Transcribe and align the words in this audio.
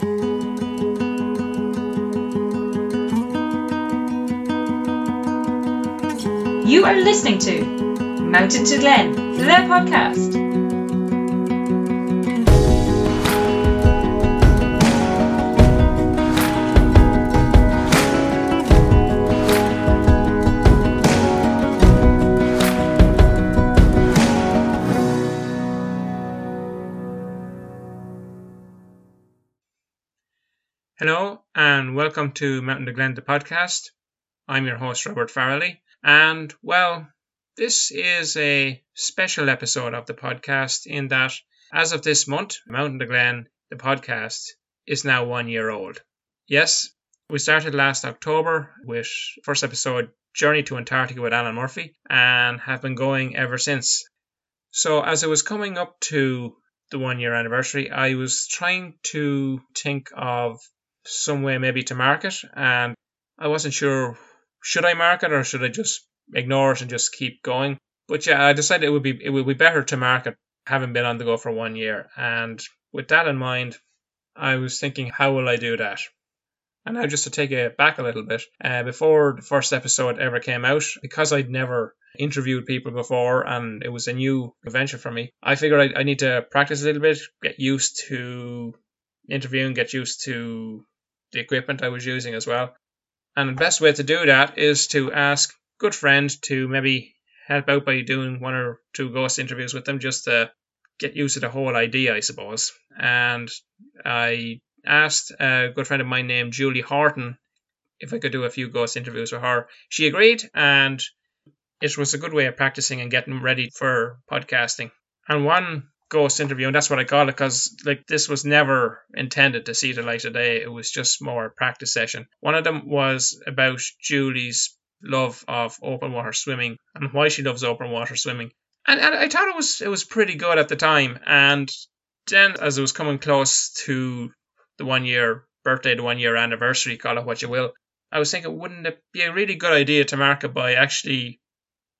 You 0.00 0.06
are 6.84 6.96
listening 6.96 7.38
to 7.38 7.64
Mountain 8.20 8.64
to 8.64 8.78
Glen, 8.78 9.12
the 9.36 9.44
podcast. 9.68 10.43
And 31.56 31.94
welcome 31.94 32.32
to 32.32 32.60
Mountain 32.62 32.86
to 32.86 32.92
Glen, 32.92 33.14
the 33.14 33.22
podcast. 33.22 33.90
I'm 34.48 34.66
your 34.66 34.76
host, 34.76 35.06
Robert 35.06 35.30
Farrelly. 35.30 35.78
And 36.02 36.52
well, 36.62 37.06
this 37.56 37.92
is 37.92 38.36
a 38.36 38.82
special 38.94 39.48
episode 39.48 39.94
of 39.94 40.06
the 40.06 40.14
podcast 40.14 40.86
in 40.86 41.08
that 41.08 41.32
as 41.72 41.92
of 41.92 42.02
this 42.02 42.26
month, 42.26 42.58
Mountain 42.66 42.98
to 42.98 43.06
Glen, 43.06 43.46
the 43.70 43.76
podcast, 43.76 44.48
is 44.84 45.04
now 45.04 45.26
one 45.26 45.46
year 45.46 45.70
old. 45.70 46.02
Yes, 46.48 46.88
we 47.30 47.38
started 47.38 47.72
last 47.72 48.04
October 48.04 48.74
with 48.84 49.08
first 49.44 49.62
episode 49.62 50.10
Journey 50.34 50.64
to 50.64 50.76
Antarctica 50.76 51.20
with 51.20 51.32
Alan 51.32 51.54
Murphy 51.54 51.94
and 52.10 52.60
have 52.62 52.82
been 52.82 52.96
going 52.96 53.36
ever 53.36 53.58
since. 53.58 54.02
So 54.72 55.02
as 55.02 55.22
it 55.22 55.28
was 55.28 55.42
coming 55.42 55.78
up 55.78 56.00
to 56.00 56.56
the 56.90 56.98
one 56.98 57.20
year 57.20 57.32
anniversary, 57.32 57.92
I 57.92 58.14
was 58.14 58.48
trying 58.48 58.98
to 59.04 59.60
think 59.76 60.10
of 60.16 60.58
some 61.04 61.42
way 61.42 61.58
maybe 61.58 61.82
to 61.84 61.94
market 61.94 62.34
and 62.54 62.94
I 63.38 63.48
wasn't 63.48 63.74
sure 63.74 64.18
should 64.62 64.84
I 64.84 64.94
market 64.94 65.32
or 65.32 65.44
should 65.44 65.62
I 65.62 65.68
just 65.68 66.06
ignore 66.32 66.72
it 66.72 66.80
and 66.80 66.90
just 66.90 67.12
keep 67.12 67.42
going. 67.42 67.78
But 68.08 68.26
yeah, 68.26 68.44
I 68.44 68.52
decided 68.52 68.86
it 68.86 68.90
would 68.90 69.02
be 69.02 69.18
it 69.22 69.30
would 69.30 69.46
be 69.46 69.54
better 69.54 69.82
to 69.84 69.96
market 69.96 70.36
having 70.66 70.92
been 70.92 71.04
on 71.04 71.18
the 71.18 71.24
go 71.24 71.36
for 71.36 71.52
one 71.52 71.76
year. 71.76 72.08
And 72.16 72.62
with 72.92 73.08
that 73.08 73.28
in 73.28 73.36
mind, 73.36 73.76
I 74.34 74.56
was 74.56 74.80
thinking, 74.80 75.10
how 75.10 75.34
will 75.34 75.48
I 75.48 75.56
do 75.56 75.76
that? 75.76 76.00
And 76.86 76.96
now, 76.96 77.06
just 77.06 77.24
to 77.24 77.30
take 77.30 77.50
it 77.50 77.76
back 77.76 77.98
a 77.98 78.02
little 78.02 78.24
bit, 78.24 78.42
uh, 78.62 78.82
before 78.82 79.34
the 79.36 79.42
first 79.42 79.72
episode 79.72 80.18
ever 80.18 80.38
came 80.40 80.64
out, 80.66 80.84
because 81.00 81.32
I'd 81.32 81.48
never 81.48 81.94
interviewed 82.18 82.66
people 82.66 82.92
before 82.92 83.46
and 83.46 83.82
it 83.82 83.88
was 83.88 84.06
a 84.06 84.12
new 84.12 84.54
venture 84.64 84.98
for 84.98 85.10
me, 85.10 85.30
I 85.42 85.54
figured 85.54 85.94
I, 85.96 86.00
I 86.00 86.02
need 86.02 86.18
to 86.18 86.46
practice 86.50 86.82
a 86.82 86.84
little 86.84 87.00
bit, 87.00 87.18
get 87.42 87.58
used 87.58 88.02
to 88.08 88.74
interviewing, 89.28 89.72
get 89.72 89.94
used 89.94 90.24
to 90.24 90.84
the 91.34 91.40
equipment 91.40 91.82
I 91.82 91.90
was 91.90 92.06
using 92.06 92.34
as 92.34 92.46
well. 92.46 92.74
And 93.36 93.50
the 93.50 93.60
best 93.60 93.80
way 93.80 93.92
to 93.92 94.02
do 94.02 94.24
that 94.26 94.58
is 94.58 94.86
to 94.88 95.12
ask 95.12 95.52
good 95.78 95.94
friends 95.94 96.38
to 96.38 96.66
maybe 96.68 97.14
help 97.46 97.68
out 97.68 97.84
by 97.84 98.00
doing 98.00 98.40
one 98.40 98.54
or 98.54 98.80
two 98.94 99.10
ghost 99.10 99.38
interviews 99.38 99.74
with 99.74 99.84
them 99.84 99.98
just 99.98 100.24
to 100.24 100.50
get 100.98 101.16
used 101.16 101.34
to 101.34 101.40
the 101.40 101.50
whole 101.50 101.76
idea, 101.76 102.14
I 102.14 102.20
suppose. 102.20 102.72
And 102.98 103.50
I 104.04 104.60
asked 104.86 105.32
a 105.38 105.72
good 105.74 105.86
friend 105.86 106.00
of 106.00 106.06
mine 106.06 106.26
named 106.26 106.52
Julie 106.52 106.80
Horton 106.80 107.36
if 108.00 108.12
I 108.12 108.18
could 108.18 108.32
do 108.32 108.44
a 108.44 108.50
few 108.50 108.68
ghost 108.68 108.96
interviews 108.96 109.32
with 109.32 109.42
her. 109.42 109.68
She 109.88 110.06
agreed, 110.06 110.42
and 110.54 111.02
it 111.80 111.98
was 111.98 112.14
a 112.14 112.18
good 112.18 112.32
way 112.32 112.46
of 112.46 112.56
practicing 112.56 113.00
and 113.00 113.10
getting 113.10 113.42
ready 113.42 113.70
for 113.74 114.18
podcasting. 114.30 114.90
And 115.28 115.44
one 115.44 115.88
ghost 116.08 116.40
interview, 116.40 116.66
and 116.66 116.74
that's 116.74 116.90
what 116.90 116.98
I 116.98 117.04
call 117.04 117.28
it 117.28 117.32
because 117.32 117.76
like 117.84 118.06
this 118.06 118.28
was 118.28 118.44
never 118.44 119.02
intended 119.14 119.66
to 119.66 119.74
see 119.74 119.92
the 119.92 120.02
light 120.02 120.24
of 120.24 120.34
day. 120.34 120.62
It 120.62 120.72
was 120.72 120.90
just 120.90 121.22
more 121.22 121.46
a 121.46 121.50
practice 121.50 121.92
session. 121.92 122.26
One 122.40 122.54
of 122.54 122.64
them 122.64 122.88
was 122.88 123.40
about 123.46 123.80
Julie's 124.00 124.76
love 125.02 125.44
of 125.48 125.76
open 125.82 126.12
water 126.12 126.32
swimming 126.32 126.78
and 126.94 127.12
why 127.12 127.28
she 127.28 127.42
loves 127.42 127.64
open 127.64 127.90
water 127.90 128.16
swimming. 128.16 128.50
And, 128.86 129.00
and 129.00 129.14
I 129.14 129.28
thought 129.28 129.48
it 129.48 129.56
was 129.56 129.80
it 129.80 129.88
was 129.88 130.04
pretty 130.04 130.34
good 130.34 130.58
at 130.58 130.68
the 130.68 130.76
time. 130.76 131.18
And 131.26 131.70
then 132.28 132.54
as 132.60 132.78
it 132.78 132.82
was 132.82 132.92
coming 132.92 133.18
close 133.18 133.72
to 133.84 134.30
the 134.78 134.84
one 134.84 135.04
year 135.04 135.44
birthday, 135.64 135.94
the 135.94 136.02
one 136.02 136.18
year 136.18 136.36
anniversary, 136.36 136.96
call 136.96 137.18
it 137.18 137.24
what 137.24 137.42
you 137.42 137.48
will, 137.48 137.72
I 138.12 138.18
was 138.18 138.30
thinking, 138.30 138.58
wouldn't 138.58 138.86
it 138.86 139.02
be 139.12 139.22
a 139.22 139.32
really 139.32 139.56
good 139.56 139.72
idea 139.72 140.04
to 140.06 140.16
mark 140.16 140.44
it 140.44 140.54
by 140.54 140.74
actually 140.74 141.40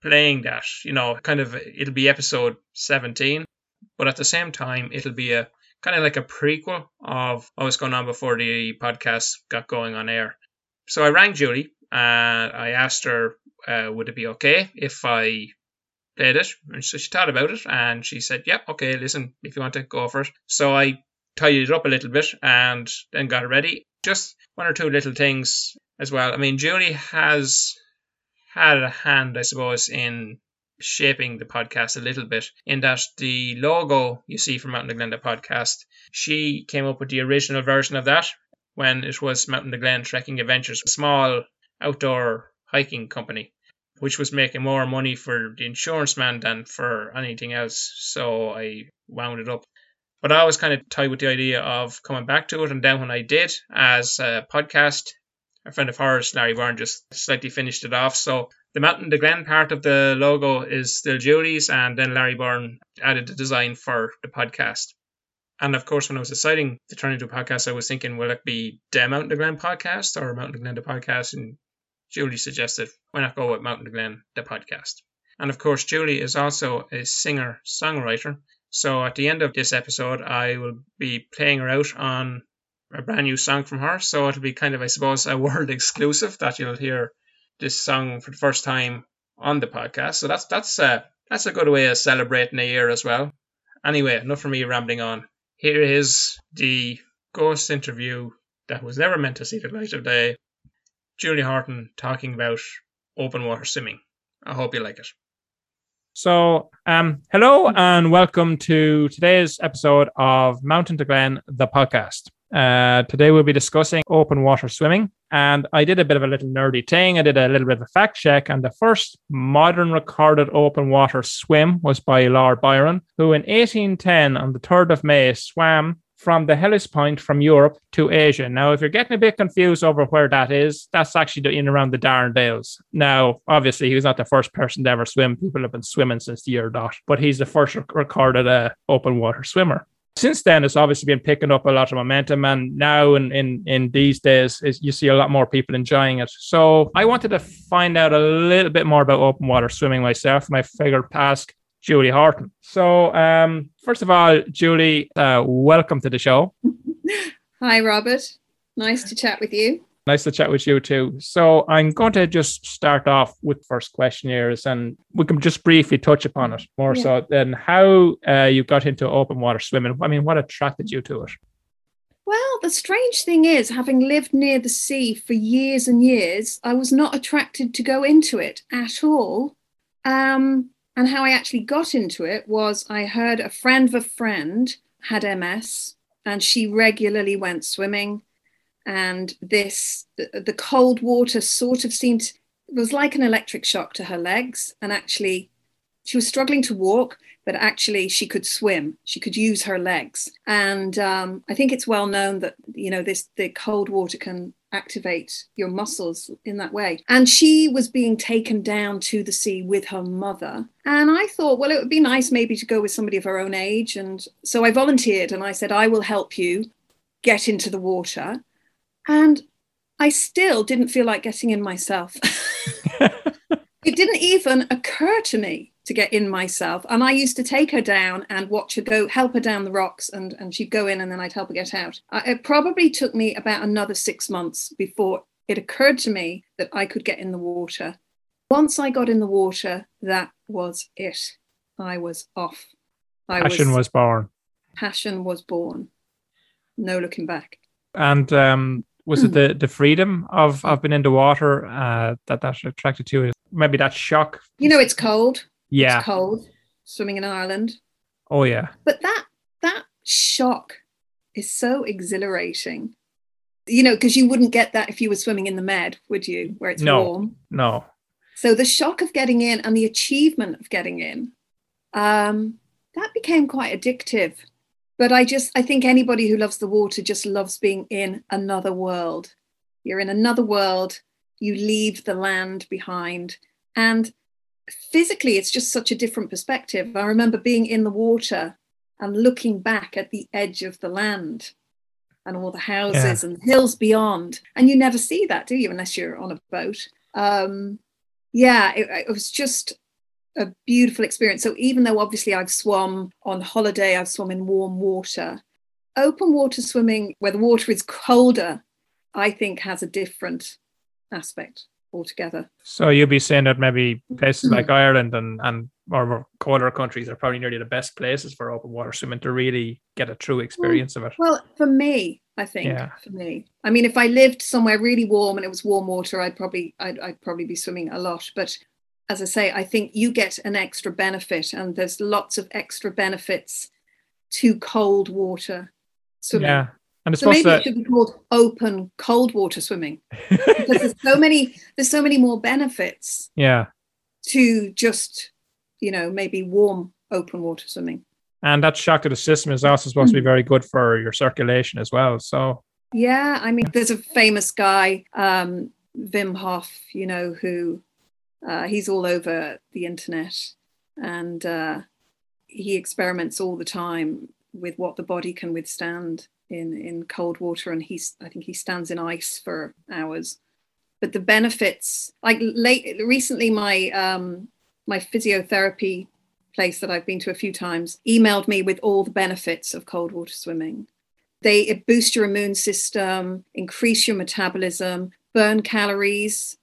playing 0.03 0.43
that? 0.43 0.65
You 0.85 0.93
know, 0.93 1.17
kind 1.23 1.41
of 1.41 1.55
it'll 1.55 1.95
be 1.95 2.09
episode 2.09 2.57
17 2.75 3.45
but 3.99 4.09
at 4.09 4.17
the 4.17 4.25
same 4.25 4.53
time, 4.53 4.91
it'll 4.93 5.13
be 5.13 5.33
a 5.33 5.49
kind 5.83 5.97
of 5.97 6.03
like 6.03 6.17
a 6.17 6.23
prequel 6.23 6.87
of 7.05 7.51
what 7.55 7.65
was 7.65 7.77
going 7.77 7.95
on 7.95 8.07
before 8.07 8.39
the 8.39 8.73
podcast 8.81 9.35
got 9.51 9.67
going 9.69 9.95
on 9.95 10.09
air. 10.09 10.37
So 10.89 11.05
I 11.05 11.11
rang 11.11 11.35
Julie 11.35 11.73
and 11.93 12.53
I 12.53 12.71
asked 12.71 13.05
her, 13.05 13.37
uh, 13.69 13.91
would 13.93 14.09
it 14.09 14.17
be 14.17 14.29
okay 14.29 14.71
if 14.75 15.05
I 15.05 15.49
played 16.17 16.37
it? 16.37 16.49
And 16.71 16.85
so 16.85 16.99
she 16.99 17.11
thought 17.11 17.29
about 17.29 17.51
it 17.51 17.61
and 17.67 18.05
she 18.05 18.21
said, 18.21 18.45
yep, 18.47 18.69
okay, 18.69 18.97
listen, 18.97 19.35
if 19.43 19.57
you 19.57 19.63
want 19.63 19.75
to 19.75 19.83
go 19.83 20.09
for 20.09 20.23
it. 20.23 20.31
So 20.47 20.75
I 20.75 21.03
tidied 21.37 21.69
it 21.69 21.75
up 21.75 21.85
a 21.85 21.89
little 21.89 22.11
bit 22.11 22.27
and 22.43 22.91
then 23.13 23.29
got 23.29 23.43
it 23.43 23.49
ready. 23.49 23.87
Just 24.03 24.37
one 24.55 24.67
or 24.67 24.73
two 24.73 24.91
little 24.91 25.13
things 25.13 25.77
as 25.99 26.11
well. 26.11 26.33
I 26.33 26.37
mean, 26.37 26.59
Julie 26.59 26.93
has 26.93 27.75
had 28.53 28.83
a 28.83 28.91
hand, 28.91 29.37
I 29.37 29.43
suppose, 29.43 29.89
in 29.89 30.39
shaping 30.81 31.39
the 31.39 31.45
podcast 31.45 31.97
a 31.97 32.01
little 32.01 32.27
bit 32.27 32.47
in 32.67 32.81
that 32.81 33.01
the 33.19 33.57
logo 33.57 34.23
you 34.27 34.39
see 34.39 34.59
from 34.59 34.73
Mountain 34.73 34.97
Glen 34.97 35.11
the 35.11 35.19
podcast, 35.19 35.85
she 36.13 36.65
came 36.65 36.87
up 36.87 37.01
with 37.01 37.09
the 37.09 37.21
original 37.21 37.63
version 37.63 37.97
of 37.97 38.07
that 38.07 38.27
when 38.75 39.05
it 39.05 39.23
was 39.23 39.49
Mountain 39.49 39.79
Glen 39.79 40.03
Trekking 40.03 40.41
Adventures, 40.41 40.83
a 40.85 40.89
small 40.89 41.45
outdoor 41.81 42.51
hiking 42.67 43.09
company, 43.09 43.53
which 44.01 44.19
was 44.19 44.33
making 44.33 44.63
more 44.63 44.87
money 44.87 45.15
for 45.15 45.55
the 45.57 45.65
insurance 45.65 46.17
man 46.17 46.41
than 46.41 46.65
for 46.65 47.17
anything 47.17 47.53
else. 47.53 47.93
So 47.97 48.51
I 48.51 48.85
wound 49.07 49.41
it 49.41 49.49
up. 49.49 49.65
But 50.21 50.33
I 50.33 50.45
was 50.45 50.57
kind 50.57 50.73
of 50.73 50.89
tied 50.89 51.11
with 51.11 51.21
the 51.21 51.29
idea 51.29 51.61
of 51.61 52.03
coming 52.03 52.25
back 52.25 52.49
to 52.49 52.65
it, 52.65 52.73
and 52.73 52.83
then 52.83 52.99
when 52.99 53.11
I 53.11 53.23
did 53.23 53.53
as 53.71 54.19
a 54.19 54.47
podcast, 54.53 55.11
a 55.67 55.73
friend 55.73 55.91
of 55.91 55.99
hers, 55.99 56.35
Larry 56.35 56.55
Byrne, 56.55 56.77
just 56.77 57.05
slightly 57.13 57.51
finished 57.51 57.85
it 57.85 57.93
off. 57.93 58.17
So 58.17 58.49
the 58.75 58.81
Mountain 58.81 59.11
to 59.11 59.19
Glen 59.19 59.45
part 59.45 59.71
of 59.71 59.83
the 59.83 60.17
logo 60.19 60.63
is 60.63 60.99
still 60.99 61.17
Julie's, 61.17 61.71
and 61.71 61.97
then 61.97 62.13
Larry 62.13 62.35
Byrne 62.35 62.81
added 63.01 63.29
the 63.29 63.35
design 63.35 63.77
for 63.77 64.11
the 64.23 64.29
podcast. 64.29 64.95
And 65.61 65.77
of 65.77 65.85
course, 65.85 66.09
when 66.09 66.17
I 66.17 66.21
was 66.21 66.29
deciding 66.29 66.79
to 66.89 66.97
turn 66.97 67.13
into 67.13 67.27
a 67.27 67.29
podcast, 67.29 67.69
I 67.69 67.73
was 67.73 67.87
thinking, 67.87 68.17
will 68.17 68.33
it 68.33 68.45
be 68.45 68.81
the 68.91 69.09
Mountain 69.09 69.31
to 69.31 69.37
Glen 69.37 69.59
podcast 69.59 70.21
or 70.21 70.35
Mountain 70.35 70.55
to 70.55 70.59
Glen 70.59 70.75
the 70.75 70.83
podcast? 70.83 71.35
And 71.35 71.57
Julie 72.11 72.37
suggested, 72.37 72.89
why 73.13 73.21
not 73.21 73.37
go 73.37 73.53
with 73.53 73.63
Mountain 73.63 73.85
to 73.85 73.93
Glen 73.93 74.23
the 74.35 74.43
podcast? 74.43 75.03
And 75.39 75.51
of 75.51 75.59
course, 75.59 75.85
Julie 75.85 76.21
is 76.21 76.35
also 76.35 76.89
a 76.91 77.05
singer 77.05 77.61
songwriter. 77.65 78.39
So 78.71 79.05
at 79.05 79.15
the 79.15 79.29
end 79.29 79.43
of 79.43 79.55
this 79.55 79.73
episode, 79.73 80.21
I 80.21 80.57
will 80.57 80.81
be 80.99 81.29
playing 81.33 81.61
her 81.61 81.69
out 81.69 81.95
on 81.97 82.43
a 82.93 83.03
brand 83.03 83.25
new 83.25 83.37
song 83.37 83.63
from 83.63 83.79
her. 83.79 84.01
So 84.01 84.29
it'll 84.29 84.43
be 84.43 84.53
kind 84.53 84.75
of, 84.75 84.83
I 84.83 84.87
suppose, 84.87 85.27
a 85.27 85.39
world 85.47 85.71
exclusive 85.71 86.39
that 86.39 86.59
you'll 86.59 86.77
hear 86.77 87.13
this 87.59 87.81
song 87.81 88.21
for 88.21 88.31
the 88.31 88.37
first 88.37 88.65
time 88.65 89.05
on 89.39 89.61
the 89.61 89.67
podcast. 89.67 90.15
So 90.15 90.29
that's 90.29 90.47
that's 90.47 90.79
uh, 90.79 91.03
that's 91.31 91.47
a 91.47 91.53
good 91.53 91.69
way 91.69 91.87
of 91.87 91.99
celebrating 91.99 92.59
a 92.59 92.67
year 92.67 92.89
as 92.89 93.05
well. 93.05 93.33
Anyway, 93.85 94.17
enough 94.17 94.41
for 94.41 94.49
me 94.49 94.65
rambling 94.65 95.01
on. 95.01 95.27
Here 95.57 95.83
is 95.83 96.39
the 96.53 96.99
ghost 97.33 97.71
interview 97.71 98.31
that 98.69 98.83
was 98.83 98.99
never 98.99 99.19
meant 99.19 99.37
to 99.37 99.45
see 99.45 99.59
the 99.59 99.69
light 99.69 99.93
of 99.93 100.05
day. 100.05 100.37
Julie 101.19 101.43
Horton 101.43 101.91
talking 101.97 102.35
about 102.35 102.59
open 103.17 103.45
water 103.45 103.65
swimming. 103.65 104.01
I 104.45 104.55
hope 104.55 104.75
you 104.75 104.81
like 104.81 104.99
it. 104.99 105.07
So, 106.13 106.71
um, 106.87 107.23
hello 107.33 107.69
and 107.69 108.11
welcome 108.11 108.57
to 108.59 109.09
today's 109.09 109.59
episode 109.61 110.09
of 110.17 110.63
Mountain 110.63 110.99
to 110.99 111.05
Glen, 111.05 111.41
the 111.47 111.67
podcast. 111.67 112.31
Uh, 112.55 113.03
today 113.09 113.33
we'll 113.33 113.43
be 113.43 113.53
discussing 113.53 114.01
open 114.09 114.45
water 114.45 114.69
swimming. 114.69 115.11
And 115.33 115.67
I 115.73 115.85
did 115.85 115.99
a 115.99 116.05
bit 116.05 116.17
of 116.17 116.23
a 116.23 116.29
little 116.29 116.49
nerdy 116.49 116.89
thing. 116.89 117.19
I 117.19 117.23
did 117.23 117.37
a 117.37 117.49
little 117.49 117.67
bit 117.67 117.79
of 117.79 117.83
a 117.83 117.87
fact 117.87 118.17
check. 118.17 118.49
And 118.49 118.63
the 118.63 118.71
first 118.71 119.19
modern 119.29 119.91
recorded 119.91 120.49
open 120.53 120.89
water 120.89 121.25
swim 121.25 121.83
was 121.83 121.99
by 121.99 122.29
Lord 122.29 122.61
Byron, 122.61 123.01
who 123.19 123.33
in 123.33 123.43
1810, 123.43 124.37
on 124.37 124.53
the 124.53 124.61
3rd 124.61 124.91
of 124.91 125.03
May, 125.03 125.35
swam 125.35 126.01
from 126.17 126.47
the 126.47 126.55
Hellespont 126.55 127.21
from 127.21 127.41
Europe 127.41 127.77
to 127.93 128.11
Asia. 128.11 128.49
Now, 128.49 128.73
if 128.73 128.81
you're 128.81 128.89
getting 128.89 129.17
a 129.17 129.19
bit 129.19 129.37
confused 129.37 129.83
over 129.83 130.05
where 130.05 130.29
that 130.29 130.53
is, 130.53 130.89
that's 130.93 131.17
actually 131.17 131.59
in 131.59 131.67
around 131.67 131.93
the 131.93 131.99
Dardanelles. 131.99 132.81
Now, 132.93 133.41
obviously, 133.49 133.89
he 133.89 133.97
was 133.97 134.05
not 134.05 134.17
the 134.17 134.25
first 134.25 134.53
person 134.53 134.85
to 134.85 134.91
ever 134.91 135.05
swim. 135.05 135.37
People 135.37 135.63
have 135.63 135.73
been 135.73 135.83
swimming 135.83 136.21
since 136.21 136.45
the 136.45 136.53
year 136.53 136.71
dot, 136.71 136.95
but 137.09 137.19
he's 137.19 137.39
the 137.39 137.47
first 137.47 137.77
recorded 137.93 138.47
uh, 138.47 138.71
open 138.89 139.19
water 139.19 139.43
swimmer 139.43 139.89
since 140.17 140.43
then 140.43 140.65
it's 140.65 140.77
obviously 140.77 141.07
been 141.07 141.21
picking 141.21 141.51
up 141.51 141.67
a 141.67 141.71
lot 141.71 141.91
of 141.91 141.97
momentum 141.97 142.45
and 142.45 142.77
now 142.77 143.15
in 143.15 143.33
in, 143.33 143.63
in 143.67 143.91
these 143.91 144.21
days 144.21 144.63
you 144.81 144.93
see 144.93 145.09
a 145.09 145.15
lot 145.15 145.31
more 145.31 145.47
people 145.47 145.75
enjoying 145.75 146.19
it 146.19 146.31
so 146.31 146.91
i 146.95 147.05
wanted 147.05 147.29
to 147.29 147.39
find 147.39 147.97
out 147.97 148.13
a 148.13 148.19
little 148.19 148.71
bit 148.71 148.87
more 148.87 149.03
about 149.03 149.21
open 149.21 149.47
water 149.47 149.69
swimming 149.69 150.03
myself 150.03 150.47
and 150.49 150.57
i 150.57 150.63
figured 150.63 151.05
ask 151.13 151.53
julie 151.83 152.11
horton 152.11 152.51
so 152.61 153.15
um, 153.15 153.71
first 153.83 154.03
of 154.03 154.11
all 154.11 154.41
julie 154.51 155.11
uh, 155.17 155.43
welcome 155.45 156.01
to 156.01 156.09
the 156.09 156.19
show 156.19 156.55
Hi, 157.63 157.81
Robert. 157.81 158.21
Nice 158.77 159.05
to 159.05 159.15
chat 159.15 159.41
with 159.41 159.55
you. 159.55 159.87
Nice 160.07 160.25
to 160.25 160.31
chat 160.31 160.51
with 160.51 160.67
you 160.67 160.81
too. 160.81 161.15
So 161.19 161.65
I'm 161.67 161.91
going 161.91 162.13
to 162.13 162.27
just 162.27 162.67
start 162.67 163.09
off 163.09 163.35
with 163.43 163.65
first 163.67 163.95
questionnaires, 163.95 164.67
and 164.67 164.99
we 165.15 165.25
can 165.25 165.41
just 165.41 165.65
briefly 165.65 165.97
touch 165.97 166.27
upon 166.27 166.53
it 166.53 166.63
more 166.77 166.95
Yeah. 166.95 167.03
so 167.03 167.27
than 167.31 167.55
how 167.55 168.17
uh, 168.29 168.45
you 168.45 168.65
got 168.65 168.85
into 168.85 169.09
open 169.09 169.41
water 169.41 169.59
swimming. 169.61 169.99
I 170.03 170.09
mean, 170.09 170.25
what 170.25 170.37
attracted 170.37 170.91
you 170.91 171.01
to 171.03 171.23
it? 171.23 171.31
Well, 172.27 172.59
the 172.63 172.71
strange 172.71 173.23
thing 173.25 173.45
is, 173.47 173.71
having 173.71 174.01
lived 174.01 174.35
near 174.35 174.59
the 174.59 174.69
sea 174.69 175.15
for 175.15 175.33
years 175.33 175.89
and 175.89 176.03
years, 176.03 176.61
I 176.63 176.75
was 176.75 176.93
not 176.93 177.15
attracted 177.15 177.73
to 177.75 177.83
go 177.83 178.03
into 178.03 178.39
it 178.39 178.63
at 178.73 179.03
all. 179.03 179.57
Um, 180.05 180.71
and 180.97 181.09
how 181.09 181.25
I 181.25 181.31
actually 181.31 181.61
got 181.61 181.95
into 181.95 182.25
it 182.25 182.47
was 182.49 182.87
I 182.91 183.07
heard 183.07 183.41
a 183.41 183.49
friend 183.51 183.89
of 183.89 183.95
a 183.95 184.01
friend 184.01 184.75
had 185.09 185.23
MS 185.25 185.97
and 186.25 186.43
she 186.43 186.67
regularly 186.67 187.37
went 187.37 187.65
swimming. 187.65 188.23
And 188.87 189.35
this, 189.41 190.07
the, 190.17 190.55
cold 190.57 191.01
water 191.01 191.41
sort 191.41 191.85
of 191.85 191.93
seemed, 191.93 192.33
was 192.69 192.93
like 192.93 193.15
an 193.15 193.23
electric 193.23 193.65
shock 193.65 193.93
to 193.95 194.05
her 194.05 194.19
legs. 194.19 194.75
And 194.83 194.93
actually, 194.93 195.51
she 196.05 196.17
was 196.17 196.29
struggling 196.29 196.63
to 196.63 196.75
walk, 196.75 197.19
but 197.47 197.55
actually 197.55 198.09
she 198.09 198.27
could 198.27 198.47
swim. 198.47 198.99
She 199.05 199.21
could 199.21 199.37
use 199.37 199.63
her 199.63 199.79
legs. 199.79 200.31
And 200.47 200.99
um, 200.99 201.45
I 201.49 201.55
think 201.55 201.73
it's 201.73 201.87
well 201.87 202.07
known 202.07 202.41
that, 202.41 202.57
you 202.75 202.91
know, 202.91 203.03
this 203.03 203.29
the 203.37 203.49
cold 203.51 203.89
water 203.89 204.19
can 204.19 204.53
activate 204.73 205.45
your 205.57 205.69
muscles 205.69 206.31
in 206.45 206.57
that 206.59 206.73
way. 206.73 207.03
And 207.09 207.29
she 207.29 207.69
was 207.69 207.89
being 207.89 208.17
taken 208.17 208.63
down 208.63 209.01
to 209.01 209.23
the 209.23 209.33
sea 209.33 209.63
with 209.63 209.87
her 209.87 210.03
mother. 210.03 210.67
And 210.85 211.11
I 211.11 211.27
thought, 211.29 211.59
well, 211.59 211.71
it 211.71 211.79
would 211.79 211.89
be 211.89 212.01
nice 212.01 212.31
maybe 212.31 212.57
to 212.57 212.67
go 212.67 212.83
with 212.83 212.91
somebody 212.91 213.17
of 213.17 213.25
her 213.25 213.39
own 213.39 213.55
age. 213.55 213.97
And 213.97 214.27
so 214.45 214.65
I 214.65 214.73
volunteered 214.73 215.33
and 215.33 215.43
I 215.43 215.53
said, 215.53 215.73
I 215.73 215.87
will 215.87 216.03
help 216.03 216.37
you 216.37 216.71
get 217.23 217.49
into 217.49 217.71
the 217.71 217.79
water. 217.79 218.43
And 219.07 219.43
I 219.99 220.09
still 220.09 220.65
didn't 220.65 220.89
feel 220.89 221.07
like 221.07 221.23
getting 221.23 221.51
in 221.51 221.63
myself. 221.63 222.17
it 223.01 223.97
didn't 223.97 224.23
even 224.23 224.67
occur 224.71 225.21
to 225.23 225.39
me 225.39 225.73
to 225.85 225.95
get 225.95 226.13
in 226.13 226.29
myself. 226.29 226.85
And 226.89 227.05
I 227.05 227.11
used 227.11 227.37
to 227.37 227.43
take 227.43 227.71
her 227.71 227.81
down 227.81 228.27
and 228.31 228.49
watch 228.49 228.75
her 228.77 228.83
go, 228.83 229.07
help 229.07 229.35
her 229.35 229.41
down 229.41 229.65
the 229.65 229.71
rocks, 229.71 230.09
and, 230.09 230.35
and 230.39 230.55
she'd 230.55 230.71
go 230.71 230.87
in 230.87 231.01
and 231.01 231.13
then 231.13 231.21
I'd 231.21 231.35
help 231.35 231.49
her 231.49 231.55
get 231.55 231.75
out. 231.75 232.01
I, 232.11 232.31
it 232.31 232.45
probably 232.45 232.91
took 232.91 233.15
me 233.15 233.35
about 233.35 233.63
another 233.63 233.95
six 233.95 234.31
months 234.31 234.73
before 234.79 235.25
it 235.47 235.59
occurred 235.59 235.99
to 235.99 236.11
me 236.11 236.45
that 236.59 236.71
I 236.73 236.87
could 236.87 237.05
get 237.05 237.19
in 237.19 237.33
the 237.33 237.39
water. 237.39 237.99
Once 238.51 238.79
I 238.79 238.91
got 238.91 239.09
in 239.09 239.21
the 239.21 239.27
water, 239.27 239.87
that 240.03 240.31
was 240.49 240.89
it. 240.97 241.19
I 241.79 241.99
was 241.99 242.29
off. 242.35 242.67
I 243.29 243.41
Passion 243.41 243.73
was 243.73 243.89
born. 243.89 244.31
passion 244.77 245.25
was 245.25 245.43
born. 245.43 245.89
No 246.77 246.99
looking 246.99 247.27
back. 247.27 247.59
And 247.95 248.33
um, 248.33 248.85
was 249.07 249.21
Hmm. 249.21 249.27
it 249.27 249.33
the, 249.33 249.55
the 249.55 249.69
freedom 249.69 250.27
of, 250.31 250.65
of 250.65 250.83
being 250.83 250.93
in 250.93 251.03
the 251.03 251.11
water 251.11 251.67
uh, 251.67 252.17
that 252.27 252.41
that 252.41 252.65
attracted 252.65 253.11
you? 253.13 253.33
Maybe 253.53 253.77
that 253.79 253.93
shock? 253.93 254.41
You 254.59 254.69
know, 254.69 254.79
it's 254.79 254.95
cold. 254.95 255.45
Yeah. 255.71 255.99
It's 255.99 256.07
cold. 256.07 256.49
Swimming 256.85 257.17
in 257.17 257.25
Ireland. 257.25 257.73
Oh, 258.31 258.45
yeah. 258.45 258.69
but 258.85 259.01
that 259.03 259.25
that 259.63 259.85
shock 260.03 260.75
is 261.35 261.51
so 261.53 261.85
exhilarating 261.85 262.95
you 263.67 263.83
know 263.83 263.95
because 263.95 264.15
you 264.17 264.29
wouldn't 264.29 264.53
get 264.53 264.73
that 264.75 264.91
if 264.91 265.01
you 265.01 265.09
were 265.09 265.17
swimming 265.17 265.47
in 265.47 265.57
the 265.57 265.63
med 265.63 265.97
would 266.11 266.29
you 266.29 266.55
where 266.59 266.71
it's 266.71 266.83
No. 266.83 267.03
warm 267.03 267.37
No. 267.51 267.85
so 268.35 268.55
the 268.55 268.65
shock 268.67 269.01
of 269.01 269.13
getting 269.15 269.41
in 269.41 269.61
and 269.61 269.75
the 269.77 269.87
achievement 269.87 270.61
of 270.61 270.69
getting 270.69 271.01
in 271.01 271.33
um 271.95 272.59
that 272.95 273.11
became 273.15 273.49
quite 273.49 273.73
addictive 273.81 274.35
but 274.99 275.13
i 275.13 275.25
just 275.25 275.51
i 275.57 275.63
think 275.63 275.85
anybody 275.85 276.29
who 276.29 276.37
loves 276.37 276.59
the 276.59 276.67
water 276.67 277.03
just 277.03 277.27
loves 277.27 277.59
being 277.59 277.87
in 277.91 278.23
another 278.31 278.73
world. 278.73 279.35
You're 279.83 280.01
in 280.01 280.09
another 280.09 280.45
world 280.45 281.01
you 281.45 281.55
leave 281.55 282.05
the 282.05 282.15
land 282.15 282.67
behind. 282.71 283.37
And 283.77 284.13
physically 284.93 285.37
it's 285.37 285.51
just 285.51 285.73
such 285.73 285.91
a 285.91 285.97
different 285.97 286.31
perspective. 286.31 286.97
I 286.97 287.05
remember 287.05 287.39
being 287.39 287.67
in 287.67 287.85
the 287.85 287.91
water 287.91 288.59
and 289.01 289.23
looking 289.23 289.61
back 289.61 289.97
at 289.97 290.11
the 290.11 290.29
edge 290.33 290.63
of 290.63 290.81
the 290.81 290.89
land 290.89 291.53
and 292.25 292.37
all 292.37 292.51
the 292.51 292.59
houses 292.59 293.23
and 293.23 293.43
hills 293.43 293.75
beyond. 293.75 294.41
And 294.57 294.69
you 294.69 294.77
never 294.77 294.97
see 294.97 295.27
that 295.27 295.47
do 295.47 295.57
you 295.57 295.71
unless 295.71 295.97
you're 295.97 296.17
on 296.17 296.33
a 296.33 296.41
boat? 296.51 296.89
Um 297.15 297.79
yeah 298.33 298.73
it, 298.75 298.89
it 298.91 299.09
was 299.09 299.31
just 299.31 299.75
a 300.37 300.53
beautiful 300.67 301.05
experience 301.05 301.43
so 301.43 301.55
even 301.57 301.85
though 301.85 301.99
obviously 301.99 302.35
i've 302.35 302.51
swum 302.51 303.11
on 303.23 303.41
holiday 303.41 303.97
i've 303.97 304.09
swum 304.09 304.31
in 304.31 304.47
warm 304.47 304.79
water 304.79 305.41
open 305.97 306.33
water 306.33 306.61
swimming 306.61 307.15
where 307.19 307.33
the 307.33 307.39
water 307.39 307.71
is 307.71 307.83
colder 307.83 308.63
i 309.15 309.31
think 309.31 309.61
has 309.61 309.83
a 309.83 309.87
different 309.87 310.57
aspect 311.13 311.67
altogether 311.95 312.51
So 312.65 312.89
you'll 312.89 313.07
be 313.07 313.21
saying 313.21 313.45
that 313.45 313.59
maybe 313.59 314.03
places 314.19 314.51
like 314.51 314.67
mm-hmm. 314.67 314.73
Ireland 314.73 315.15
and, 315.15 315.41
and 315.43 315.71
or 315.91 316.27
colder 316.41 316.71
countries 316.71 317.09
are 317.09 317.17
probably 317.17 317.39
nearly 317.39 317.59
the 317.59 317.65
best 317.65 317.97
places 317.97 318.35
for 318.35 318.51
open 318.51 318.71
water 318.71 318.93
swimming 318.93 319.21
to 319.21 319.33
really 319.33 319.81
get 319.97 320.11
a 320.11 320.15
true 320.15 320.41
experience 320.41 320.97
of 320.97 321.05
it. 321.05 321.13
Well, 321.19 321.41
for 321.57 321.67
me, 321.67 322.23
I 322.37 322.47
think 322.47 322.67
Yeah. 322.67 322.91
for 323.03 323.11
me. 323.11 323.47
I 323.63 323.71
mean, 323.71 323.85
if 323.85 323.97
I 323.97 324.07
lived 324.09 324.43
somewhere 324.43 324.79
really 324.79 325.05
warm 325.05 325.37
and 325.37 325.45
it 325.45 325.49
was 325.49 325.65
warm 325.65 325.87
water, 325.87 326.21
I'd 326.21 326.37
probably 326.37 326.75
I'd, 326.79 326.99
I'd 326.99 327.21
probably 327.21 327.45
be 327.45 327.57
swimming 327.57 327.91
a 327.91 327.99
lot. 327.99 328.29
But 328.35 328.57
as 329.09 329.21
I 329.21 329.27
say, 329.27 329.53
I 329.53 329.65
think 329.65 329.93
you 329.95 330.11
get 330.11 330.39
an 330.45 330.57
extra 330.57 330.91
benefit, 330.91 331.53
and 331.53 331.77
there's 331.77 332.01
lots 332.01 332.39
of 332.39 332.49
extra 332.53 332.91
benefits 332.91 333.71
to 334.31 334.59
cold 334.59 335.09
water 335.09 335.73
swimming. 336.21 336.49
Yeah. 336.49 336.67
And 337.07 337.13
it's 337.13 337.21
So 337.21 337.29
maybe 337.29 337.43
supposed 337.43 337.61
it 337.61 337.63
should 337.65 337.75
be 337.75 337.85
called 337.85 338.19
open 338.31 338.91
cold 338.97 339.35
water 339.35 339.61
swimming 339.61 340.01
because 340.31 340.79
there's 340.81 341.03
so 341.03 341.17
many 341.17 341.55
there's 341.77 341.91
so 341.91 342.01
many 342.01 342.17
more 342.17 342.41
benefits 342.41 343.31
yeah. 343.37 343.67
to 344.29 344.73
just 344.73 345.31
you 345.81 345.91
know 345.91 346.11
maybe 346.11 346.43
warm 346.43 346.95
open 347.11 347.43
water 347.43 347.69
swimming. 347.69 348.05
And 348.43 348.63
that 348.65 348.77
shock 348.77 349.03
to 349.03 349.09
the 349.09 349.17
system 349.17 349.53
is 349.53 349.65
also 349.65 349.89
supposed 349.89 350.13
to 350.13 350.21
be 350.21 350.25
very 350.25 350.43
good 350.43 350.65
for 350.65 350.99
your 350.99 351.13
circulation 351.13 351.79
as 351.79 351.93
well. 351.93 352.19
So 352.21 352.63
Yeah, 352.93 353.39
I 353.43 353.53
mean, 353.53 353.67
there's 353.73 353.91
a 353.91 353.99
famous 353.99 354.51
guy, 354.51 355.05
um, 355.15 355.71
Wim 355.97 356.37
Hof, 356.37 356.71
you 356.93 357.07
know, 357.07 357.35
who 357.35 357.83
uh, 358.47 358.65
he's 358.65 358.89
all 358.89 359.07
over 359.07 359.59
the 359.73 359.87
internet 359.87 360.37
and 360.97 361.45
uh, 361.45 361.81
he 362.47 362.77
experiments 362.77 363.41
all 363.41 363.57
the 363.57 363.65
time 363.65 364.29
with 364.53 364.79
what 364.79 364.97
the 364.97 365.03
body 365.03 365.33
can 365.33 365.53
withstand 365.53 366.29
in, 366.51 366.77
in 366.77 367.05
cold 367.05 367.41
water. 367.41 367.73
And 367.73 367.83
he's, 367.83 368.17
I 368.23 368.29
think 368.29 368.45
he 368.45 368.53
stands 368.53 368.91
in 368.91 368.99
ice 368.99 369.41
for 369.43 369.75
hours. 369.91 370.39
But 371.01 371.13
the 371.13 371.21
benefits, 371.21 372.13
like 372.23 372.39
late 372.41 372.97
recently, 373.05 373.51
my 373.51 373.91
um, 373.91 374.49
my 374.87 374.99
physiotherapy 374.99 376.07
place 376.55 376.81
that 376.81 376.91
I've 376.91 377.07
been 377.07 377.19
to 377.21 377.31
a 377.31 377.35
few 377.35 377.53
times 377.53 377.99
emailed 378.07 378.49
me 378.49 378.63
with 378.63 378.79
all 378.83 379.05
the 379.05 379.11
benefits 379.11 379.75
of 379.75 379.87
cold 379.87 380.13
water 380.13 380.33
swimming 380.33 380.87
they 381.43 381.85
boost 381.87 382.15
your 382.15 382.25
immune 382.25 382.55
system 382.55 383.45
increase 383.55 384.07
your 384.07 384.17
metabolism 384.17 385.11
burn 385.33 385.63
calories 385.63 386.57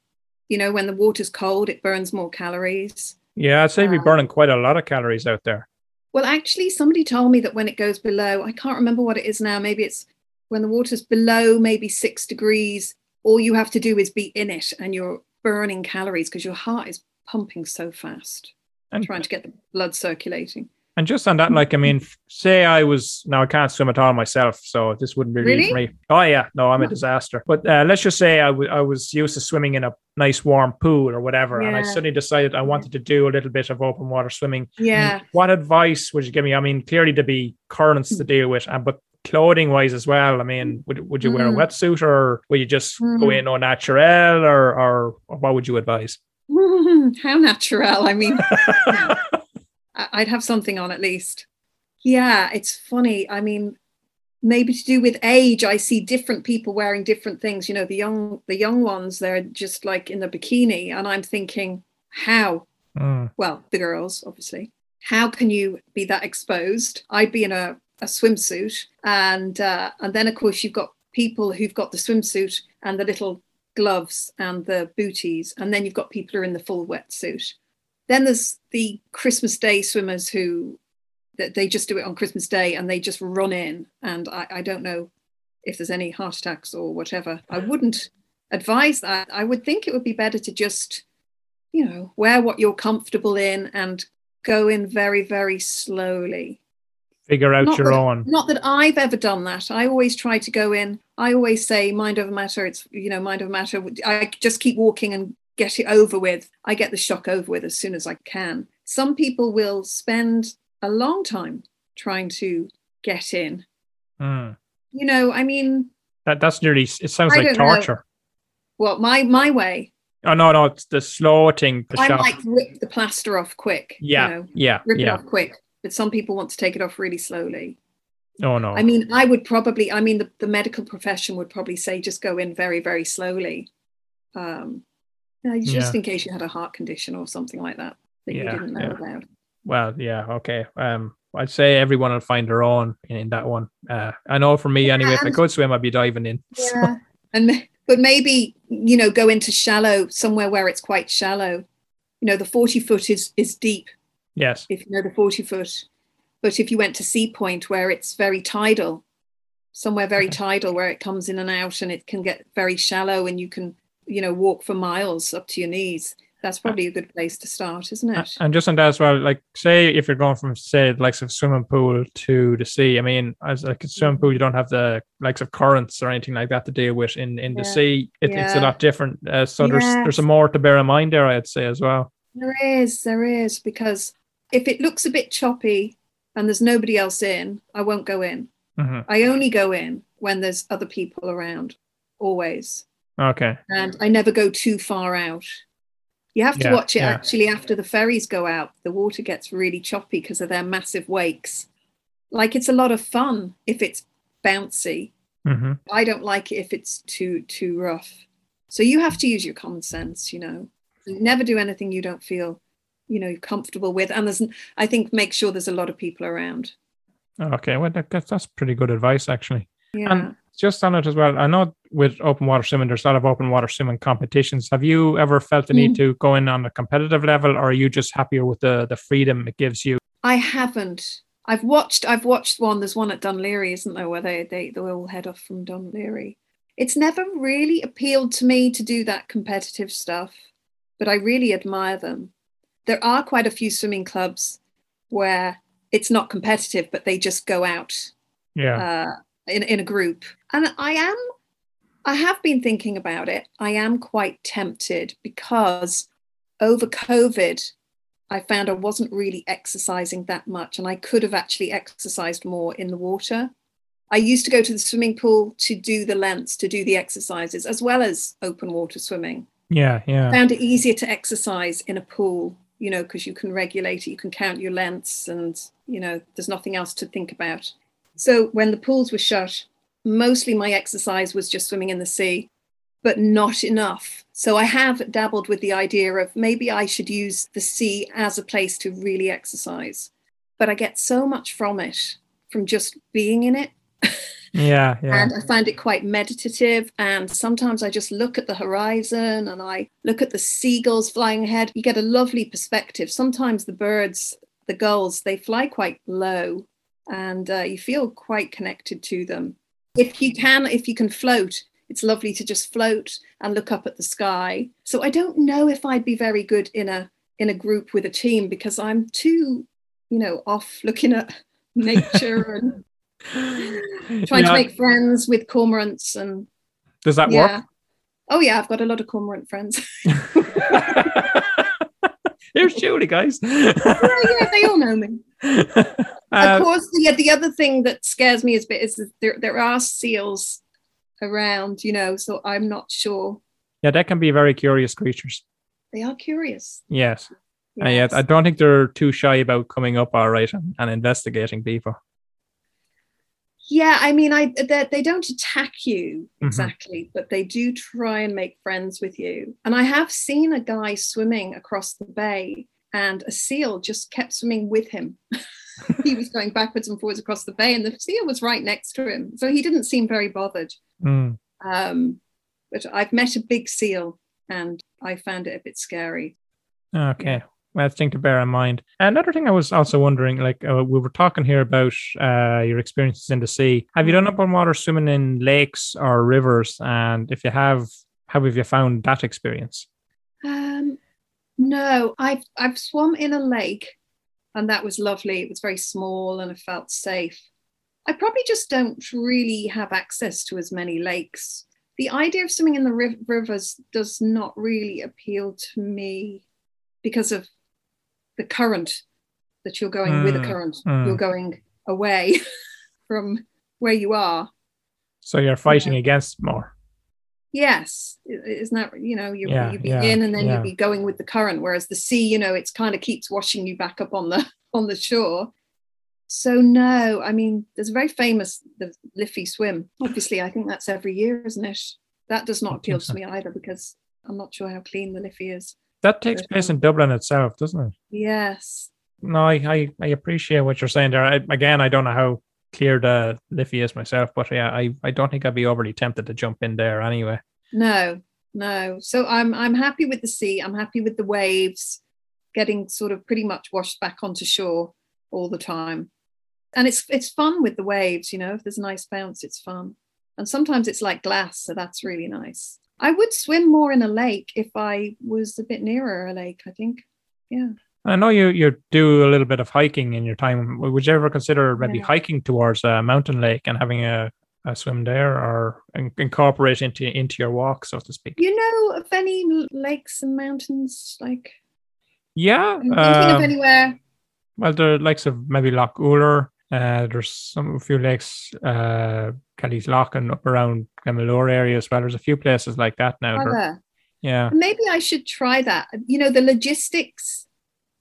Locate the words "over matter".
102.20-102.66, 103.42-103.82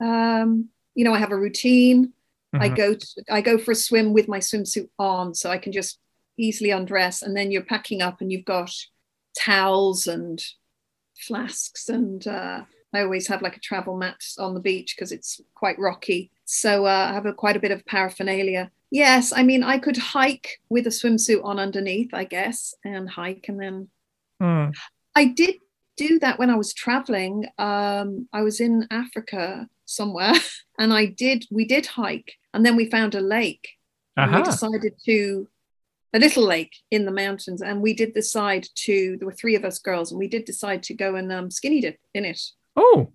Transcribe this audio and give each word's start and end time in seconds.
Um, 0.00 0.68
you 0.94 1.04
know, 1.04 1.14
I 1.14 1.18
have 1.18 1.32
a 1.32 1.36
routine. 1.36 2.12
I 2.52 2.68
Mhm. 2.68 2.76
go 2.76 2.94
to, 2.94 3.06
I 3.30 3.40
go 3.40 3.58
for 3.58 3.72
a 3.72 3.74
swim 3.74 4.12
with 4.12 4.28
my 4.28 4.38
swimsuit 4.38 4.88
on, 4.98 5.34
so 5.34 5.50
I 5.50 5.58
can 5.58 5.72
just 5.72 5.98
easily 6.36 6.70
undress. 6.70 7.22
And 7.22 7.36
then 7.36 7.50
you're 7.50 7.62
packing 7.64 8.02
up, 8.02 8.20
and 8.20 8.30
you've 8.30 8.44
got 8.44 8.70
towels 9.38 10.06
and 10.06 10.44
flasks, 11.18 11.88
and 11.88 12.26
uh, 12.26 12.64
I 12.92 13.02
always 13.02 13.28
have 13.28 13.42
like 13.42 13.56
a 13.56 13.60
travel 13.60 13.96
mat 13.96 14.20
on 14.38 14.54
the 14.54 14.60
beach 14.60 14.94
because 14.96 15.12
it's 15.12 15.40
quite 15.54 15.78
rocky. 15.78 16.30
So 16.44 16.86
uh, 16.86 17.08
I 17.10 17.12
have 17.12 17.26
a, 17.26 17.32
quite 17.32 17.56
a 17.56 17.60
bit 17.60 17.70
of 17.70 17.86
paraphernalia. 17.86 18.70
Yes, 18.90 19.32
I 19.32 19.42
mean 19.44 19.62
I 19.62 19.78
could 19.78 19.96
hike 19.96 20.60
with 20.68 20.86
a 20.86 20.90
swimsuit 20.90 21.44
on 21.44 21.60
underneath, 21.60 22.12
I 22.12 22.24
guess, 22.24 22.74
and 22.84 23.08
hike, 23.08 23.46
and 23.48 23.60
then 23.60 23.88
Mm. 24.40 24.74
I 25.14 25.26
did 25.26 25.56
do 25.96 26.18
that 26.20 26.38
when 26.38 26.50
I 26.50 26.56
was 26.56 26.72
traveling. 26.72 27.46
Um, 27.58 28.28
I 28.32 28.42
was 28.42 28.60
in 28.60 28.86
Africa 28.90 29.68
somewhere 29.84 30.32
and 30.78 30.92
I 30.92 31.06
did, 31.06 31.44
we 31.50 31.64
did 31.64 31.86
hike 31.86 32.34
and 32.54 32.64
then 32.64 32.76
we 32.76 32.90
found 32.90 33.14
a 33.14 33.20
lake 33.20 33.68
and 34.16 34.34
we 34.34 34.42
decided 34.42 34.94
to, 35.06 35.48
a 36.12 36.18
little 36.18 36.44
lake 36.44 36.74
in 36.90 37.04
the 37.04 37.12
mountains. 37.12 37.62
And 37.62 37.80
we 37.80 37.94
did 37.94 38.14
decide 38.14 38.66
to, 38.74 39.16
there 39.18 39.26
were 39.26 39.32
three 39.32 39.54
of 39.54 39.64
us 39.64 39.78
girls 39.78 40.10
and 40.10 40.18
we 40.18 40.26
did 40.26 40.44
decide 40.44 40.82
to 40.84 40.94
go 40.94 41.14
and 41.14 41.30
um, 41.32 41.50
skinny 41.50 41.80
dip 41.80 41.98
in 42.14 42.24
it. 42.24 42.40
Oh, 42.76 43.12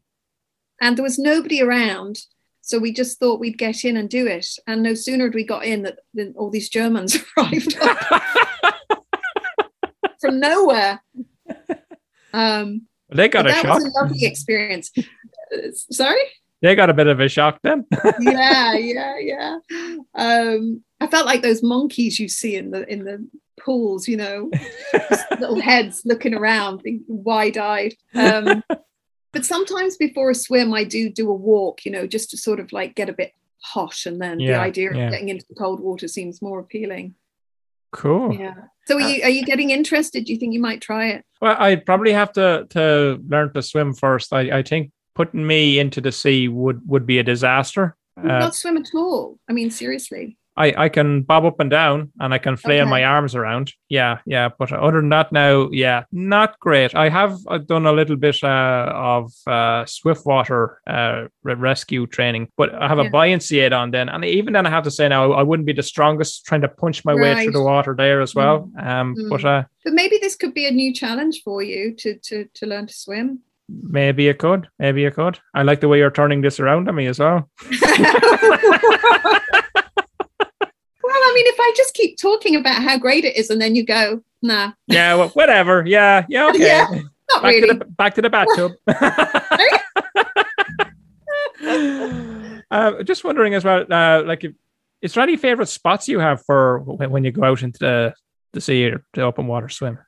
And 0.81 0.97
there 0.97 1.03
was 1.03 1.19
nobody 1.19 1.61
around. 1.61 2.19
So 2.61 2.79
we 2.79 2.91
just 2.91 3.19
thought 3.19 3.39
we'd 3.39 3.59
get 3.59 3.85
in 3.85 3.95
and 3.95 4.09
do 4.09 4.25
it. 4.25 4.47
And 4.65 4.81
no 4.81 4.95
sooner 4.95 5.25
had 5.25 5.35
we 5.35 5.43
got 5.43 5.65
in 5.65 5.83
that 5.83 5.99
than 6.15 6.33
all 6.35 6.49
these 6.49 6.69
Germans 6.69 7.15
arrived 7.37 7.77
from 10.19 10.39
nowhere. 10.39 11.01
Um, 12.33 12.87
they 13.09 13.29
got 13.29 13.45
a 13.45 13.49
that 13.49 13.61
shock. 13.61 13.79
That 13.79 13.85
was 13.85 13.95
a 13.95 14.01
lovely 14.01 14.25
experience. 14.25 14.91
Sorry? 15.91 16.21
They 16.61 16.73
got 16.73 16.89
a 16.89 16.93
bit 16.95 17.07
of 17.07 17.19
a 17.19 17.29
shock 17.29 17.59
then. 17.61 17.85
Yeah, 18.19 18.73
yeah, 18.73 19.17
yeah. 19.19 19.57
Um, 20.15 20.83
I 20.99 21.07
felt 21.07 21.27
like 21.27 21.43
those 21.43 21.61
monkeys 21.61 22.19
you 22.19 22.27
see 22.27 22.55
in 22.55 22.71
the 22.71 22.91
in 22.91 23.03
the 23.03 23.27
pools, 23.59 24.07
you 24.07 24.17
know, 24.17 24.49
little 25.39 25.59
heads 25.59 26.01
looking 26.05 26.33
around, 26.33 26.81
wide 27.07 27.57
eyed. 27.57 27.93
Um, 28.15 28.63
but 29.35 29.45
sometimes 29.45 29.97
before 29.97 30.31
a 30.31 30.35
swim, 30.35 30.73
I 30.73 30.83
do 30.83 31.09
do 31.11 31.29
a 31.29 31.33
walk, 31.35 31.85
you 31.85 31.91
know, 31.91 32.07
just 32.07 32.31
to 32.31 32.37
sort 32.37 32.59
of 32.59 32.71
like 32.71 32.95
get 32.95 33.09
a 33.09 33.13
bit 33.13 33.33
hot, 33.61 34.05
and 34.07 34.19
then 34.19 34.37
the 34.39 34.45
Yeah, 34.45 34.61
idea 34.61 34.89
of 34.89 34.95
getting 34.95 35.29
into 35.29 35.45
the 35.49 35.55
cold 35.55 35.79
water 35.79 36.07
seems 36.07 36.41
more 36.41 36.59
appealing. 36.59 37.13
cool. 37.91 38.33
Yeah. 38.33 38.53
So 38.87 38.95
are 38.97 39.01
you 39.09 39.23
are 39.23 39.29
you 39.29 39.43
getting 39.45 39.69
interested? 39.71 40.25
Do 40.25 40.33
you 40.33 40.39
think 40.39 40.53
you 40.53 40.61
might 40.61 40.81
try 40.81 41.09
it? 41.09 41.25
Well, 41.41 41.55
I'd 41.59 41.85
probably 41.85 42.11
have 42.13 42.31
to 42.33 42.65
to 42.71 43.19
learn 43.27 43.53
to 43.53 43.61
swim 43.61 43.93
first. 43.93 44.33
I, 44.33 44.59
I 44.59 44.63
think 44.63 44.91
putting 45.15 45.45
me 45.47 45.79
into 45.79 46.01
the 46.01 46.11
sea 46.11 46.47
would 46.47 46.81
would 46.87 47.05
be 47.05 47.19
a 47.19 47.23
disaster. 47.23 47.95
Uh, 48.17 48.39
not 48.39 48.55
swim 48.55 48.77
at 48.77 48.89
all. 48.93 49.39
I 49.49 49.53
mean, 49.53 49.71
seriously. 49.71 50.37
I, 50.57 50.73
I 50.85 50.89
can 50.89 51.23
bob 51.23 51.43
up 51.45 51.59
and 51.59 51.69
down 51.69 52.11
and 52.19 52.33
I 52.33 52.37
can 52.37 52.55
flail 52.55 52.83
Okay. 52.83 52.89
my 52.89 53.03
arms 53.03 53.35
around. 53.35 53.73
Yeah, 53.89 54.19
yeah. 54.25 54.49
But 54.57 54.71
other 54.71 55.01
than 55.01 55.09
that, 55.09 55.31
now, 55.31 55.69
yeah, 55.71 56.03
not 56.11 56.57
great. 56.59 56.95
I 56.95 57.09
have 57.09 57.37
uh, 57.47 57.57
done 57.57 57.85
a 57.85 57.91
little 57.91 58.15
bit 58.15 58.41
uh, 58.43 58.91
of 58.95 59.33
uh, 59.47 59.85
swiftwater 59.85 60.79
uh, 60.87 61.25
re- 61.43 61.55
rescue 61.55 62.07
training, 62.07 62.49
but 62.57 62.73
I 62.73 62.87
have 62.87 62.99
a 62.99 63.09
buoyancy 63.09 63.59
aid 63.59 63.73
on 63.73 63.91
then. 63.91 64.07
And 64.09 64.23
even 64.23 64.53
then, 64.53 64.65
I 64.65 64.69
have 64.69 64.83
to 64.85 64.91
say 64.91 65.07
now, 65.09 65.33
I 65.33 65.43
wouldn't 65.43 65.65
be 65.67 65.73
the 65.73 65.83
strongest 65.83 66.45
trying 66.45 66.61
to 66.61 66.67
punch 66.69 67.03
my 67.03 67.13
way 67.13 67.43
through 67.43 67.53
the 67.53 67.61
water 67.63 67.93
there 67.97 68.21
as 68.21 68.33
well. 68.35 68.69
Um, 68.79 69.15
Mm. 69.15 69.29
But 69.29 69.45
uh, 69.45 69.63
But 69.83 69.93
maybe 69.93 70.17
this 70.21 70.35
could 70.35 70.53
be 70.53 70.65
a 70.67 70.71
new 70.71 70.93
challenge 70.93 71.41
for 71.43 71.61
you 71.61 71.93
to 71.95 72.15
to 72.23 72.45
to 72.53 72.65
learn 72.65 72.87
to 72.87 72.93
swim. 72.93 73.39
maybe 73.67 74.27
it 74.29 74.37
could. 74.39 74.67
Maybe 74.79 75.05
it 75.05 75.15
could. 75.15 75.39
I 75.53 75.63
like 75.63 75.79
the 75.81 75.87
way 75.87 75.97
you're 75.97 76.11
turning 76.11 76.41
this 76.41 76.59
around 76.59 76.87
on 76.89 76.95
me 76.95 77.07
as 77.07 77.19
well. 77.19 77.49
I 81.25 81.33
mean, 81.33 81.47
if 81.47 81.59
I 81.59 81.73
just 81.75 81.93
keep 81.93 82.17
talking 82.17 82.55
about 82.55 82.81
how 82.81 82.97
great 82.97 83.25
it 83.25 83.35
is, 83.35 83.49
and 83.49 83.61
then 83.61 83.75
you 83.75 83.85
go, 83.85 84.21
nah, 84.41 84.71
Yeah, 84.87 85.15
well, 85.15 85.29
whatever. 85.29 85.83
Yeah, 85.85 86.25
yeah, 86.29 86.45
okay. 86.49 86.67
Yeah, 86.67 86.87
not 87.31 87.41
back 87.41 87.51
really. 87.51 87.67
to 87.67 87.73
the 87.73 87.85
back 87.85 88.15
to 88.15 88.21
the 88.21 88.29
bathtub. 88.29 88.71
uh, 92.71 93.03
just 93.03 93.23
wondering 93.23 93.53
as 93.53 93.63
well, 93.63 93.85
uh, 93.91 94.23
like, 94.23 94.43
if, 94.43 94.53
is 95.01 95.13
there 95.13 95.23
any 95.23 95.37
favorite 95.37 95.67
spots 95.67 96.07
you 96.07 96.19
have 96.19 96.43
for 96.45 96.79
when, 96.79 97.11
when 97.11 97.23
you 97.23 97.31
go 97.31 97.43
out 97.43 97.63
into 97.63 97.79
the, 97.79 98.13
the 98.53 98.61
sea 98.61 98.85
or 98.85 99.05
the 99.13 99.21
open 99.21 99.47
water 99.47 99.69
swim? 99.69 99.99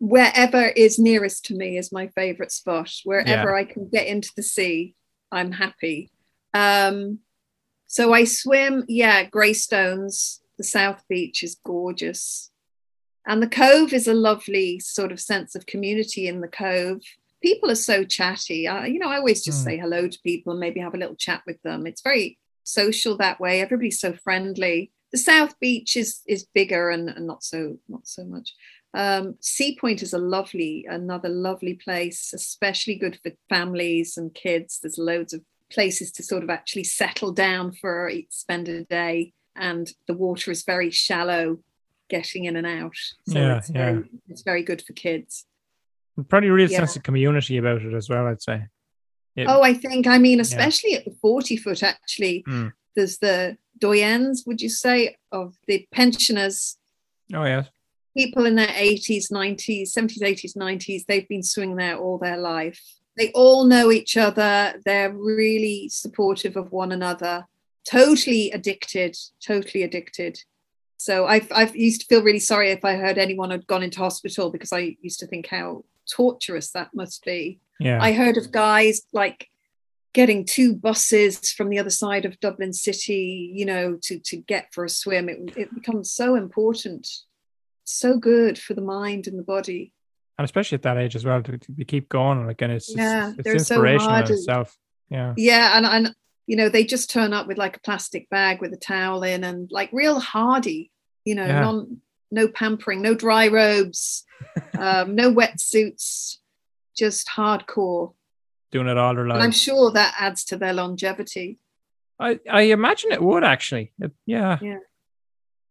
Wherever 0.00 0.68
is 0.68 0.98
nearest 0.98 1.46
to 1.46 1.54
me 1.54 1.76
is 1.76 1.90
my 1.90 2.06
favorite 2.08 2.52
spot. 2.52 2.92
Wherever 3.04 3.56
I 3.56 3.64
can 3.64 3.88
get 3.88 4.06
into 4.06 4.30
the 4.36 4.44
sea, 4.44 4.94
I'm 5.32 5.50
happy. 5.50 6.12
Um, 6.54 7.18
so 7.88 8.12
I 8.12 8.24
swim, 8.24 8.84
yeah, 8.86 9.24
Greystones. 9.24 10.40
The 10.58 10.64
South 10.64 11.02
Beach 11.08 11.42
is 11.42 11.58
gorgeous. 11.64 12.50
And 13.26 13.42
the 13.42 13.48
Cove 13.48 13.92
is 13.92 14.06
a 14.08 14.14
lovely 14.14 14.78
sort 14.80 15.12
of 15.12 15.20
sense 15.20 15.54
of 15.54 15.66
community 15.66 16.28
in 16.28 16.40
the 16.40 16.48
Cove. 16.48 17.00
People 17.42 17.70
are 17.70 17.76
so 17.76 18.04
chatty. 18.04 18.66
I, 18.68 18.86
you 18.86 18.98
know, 18.98 19.08
I 19.08 19.16
always 19.16 19.44
just 19.44 19.60
Hmm. 19.60 19.64
say 19.64 19.78
hello 19.78 20.08
to 20.08 20.18
people 20.24 20.52
and 20.52 20.60
maybe 20.60 20.80
have 20.80 20.94
a 20.94 20.98
little 20.98 21.16
chat 21.16 21.42
with 21.46 21.60
them. 21.62 21.86
It's 21.86 22.02
very 22.02 22.38
social 22.64 23.16
that 23.18 23.40
way. 23.40 23.60
Everybody's 23.60 24.00
so 24.00 24.12
friendly. 24.12 24.90
The 25.12 25.18
South 25.18 25.58
Beach 25.58 25.96
is 25.96 26.20
is 26.26 26.46
bigger 26.54 26.90
and, 26.90 27.08
and 27.08 27.26
not 27.26 27.42
so 27.42 27.78
not 27.88 28.06
so 28.06 28.24
much. 28.24 28.54
Um, 28.94 29.34
Seapoint 29.40 30.02
is 30.02 30.12
a 30.12 30.18
lovely, 30.18 30.86
another 30.88 31.28
lovely 31.28 31.74
place, 31.74 32.32
especially 32.34 32.96
good 32.96 33.18
for 33.22 33.32
families 33.48 34.16
and 34.16 34.34
kids. 34.34 34.80
There's 34.80 34.98
loads 34.98 35.32
of 35.32 35.42
places 35.70 36.10
to 36.12 36.22
sort 36.22 36.42
of 36.42 36.50
actually 36.50 36.84
settle 36.84 37.32
down 37.32 37.72
for 37.72 38.10
spend 38.30 38.68
a 38.68 38.84
day, 38.84 39.32
and 39.56 39.92
the 40.06 40.14
water 40.14 40.50
is 40.50 40.64
very 40.64 40.90
shallow, 40.90 41.58
getting 42.08 42.44
in 42.44 42.56
and 42.56 42.66
out. 42.66 42.96
So 43.28 43.38
Yeah, 43.38 43.58
it's, 43.58 43.70
yeah. 43.70 43.92
Very, 43.92 44.10
it's 44.28 44.42
very 44.42 44.62
good 44.62 44.82
for 44.82 44.92
kids. 44.94 45.44
Probably 46.28 46.50
real 46.50 46.70
Yeah. 46.70 46.78
sense 46.78 46.96
of 46.96 47.02
community 47.02 47.58
about 47.58 47.82
it 47.82 47.94
as 47.94 48.08
well. 48.08 48.26
I'd 48.26 48.42
say. 48.42 48.62
It- 49.36 49.46
Oh, 49.48 49.62
I 49.62 49.72
think, 49.74 50.06
I 50.06 50.18
mean, 50.18 50.40
especially 50.40 50.94
at 50.94 51.04
the 51.04 51.14
40 51.20 51.56
foot, 51.56 51.82
actually, 51.82 52.42
Mm. 52.48 52.72
there's 52.96 53.18
the 53.18 53.56
doyens, 53.78 54.44
would 54.46 54.60
you 54.60 54.68
say, 54.68 55.16
of 55.30 55.54
the 55.68 55.86
pensioners, 55.92 56.76
oh 57.32 57.44
yes. 57.44 57.68
people 58.16 58.46
in 58.46 58.56
their 58.56 58.66
80s, 58.74 59.30
90s, 59.30 59.92
70s, 59.92 60.22
80s, 60.22 60.56
90s. 60.56 61.04
They've 61.06 61.28
been 61.28 61.44
swimming 61.44 61.76
there 61.76 61.96
all 61.96 62.18
their 62.18 62.36
life. 62.38 62.82
They 63.18 63.32
all 63.32 63.64
know 63.64 63.90
each 63.90 64.16
other. 64.16 64.74
They're 64.84 65.12
really 65.12 65.88
supportive 65.88 66.56
of 66.56 66.70
one 66.70 66.92
another, 66.92 67.46
totally 67.88 68.52
addicted, 68.52 69.16
totally 69.44 69.82
addicted. 69.82 70.38
So 70.98 71.26
I've, 71.26 71.50
I've 71.52 71.76
used 71.76 72.02
to 72.02 72.06
feel 72.06 72.22
really 72.22 72.38
sorry 72.38 72.70
if 72.70 72.84
I 72.84 72.94
heard 72.94 73.18
anyone 73.18 73.50
had 73.50 73.66
gone 73.66 73.82
into 73.82 73.98
hospital 73.98 74.50
because 74.50 74.72
I 74.72 74.96
used 75.00 75.20
to 75.20 75.26
think 75.26 75.48
how 75.48 75.84
torturous 76.10 76.70
that 76.70 76.94
must 76.94 77.24
be. 77.24 77.60
Yeah. 77.80 77.98
I 78.00 78.12
heard 78.12 78.36
of 78.36 78.50
guys 78.52 79.02
like 79.12 79.48
getting 80.12 80.44
two 80.44 80.74
buses 80.74 81.52
from 81.52 81.68
the 81.68 81.78
other 81.78 81.90
side 81.90 82.24
of 82.24 82.40
Dublin 82.40 82.72
City, 82.72 83.52
you 83.54 83.64
know, 83.64 83.98
to 84.02 84.18
to 84.18 84.36
get 84.36 84.72
for 84.72 84.84
a 84.84 84.88
swim. 84.88 85.28
It, 85.28 85.56
it 85.56 85.74
becomes 85.74 86.10
so 86.10 86.34
important, 86.34 87.08
so 87.84 88.16
good 88.16 88.58
for 88.58 88.74
the 88.74 88.80
mind 88.80 89.26
and 89.26 89.38
the 89.38 89.44
body. 89.44 89.92
And 90.38 90.44
especially 90.44 90.76
at 90.76 90.82
that 90.82 90.96
age 90.98 91.16
as 91.16 91.24
well 91.24 91.42
to, 91.42 91.58
to 91.58 91.84
keep 91.84 92.08
going 92.08 92.46
like 92.46 92.62
and 92.62 92.72
it's 92.72 92.94
Yeah, 92.94 93.30
it's, 93.30 93.38
it's 93.38 93.66
so 93.68 93.74
inspirational 93.74 94.10
hard 94.14 94.26
in 94.30 94.32
itself 94.34 94.76
yeah 95.10 95.34
Yeah, 95.36 95.76
and 95.76 95.84
and 95.86 96.14
you 96.46 96.56
know 96.56 96.68
they 96.68 96.84
just 96.84 97.10
turn 97.10 97.32
up 97.32 97.46
with 97.46 97.58
like 97.58 97.76
a 97.76 97.80
plastic 97.80 98.28
bag 98.30 98.60
with 98.60 98.72
a 98.72 98.76
towel 98.78 99.22
in 99.22 99.44
and 99.44 99.68
like 99.70 99.90
real 99.92 100.18
hardy, 100.20 100.90
you 101.24 101.34
know, 101.34 101.44
Yeah. 101.46 101.60
non 101.60 102.00
no 102.30 102.46
pampering, 102.46 103.00
no 103.02 103.14
dry 103.14 103.48
robes, 103.48 104.24
um, 104.78 105.14
no 105.14 105.32
wetsuits, 105.32 106.36
just 106.96 107.26
hardcore. 107.28 108.14
doing 108.70 108.86
it 108.86 108.98
all 108.98 109.14
their 109.14 109.24
And 109.24 109.42
I'm 109.42 109.50
sure 109.50 109.90
that 109.92 110.14
adds 110.20 110.44
to 110.46 110.56
their 110.58 110.74
longevity. 110.74 111.58
I, 112.20 112.38
I 112.50 112.62
imagine 112.62 113.12
it 113.12 113.22
would 113.22 113.44
actually 113.44 113.92
It- 114.00 114.12
yeah 114.26 114.58
Yeah. 114.60 114.78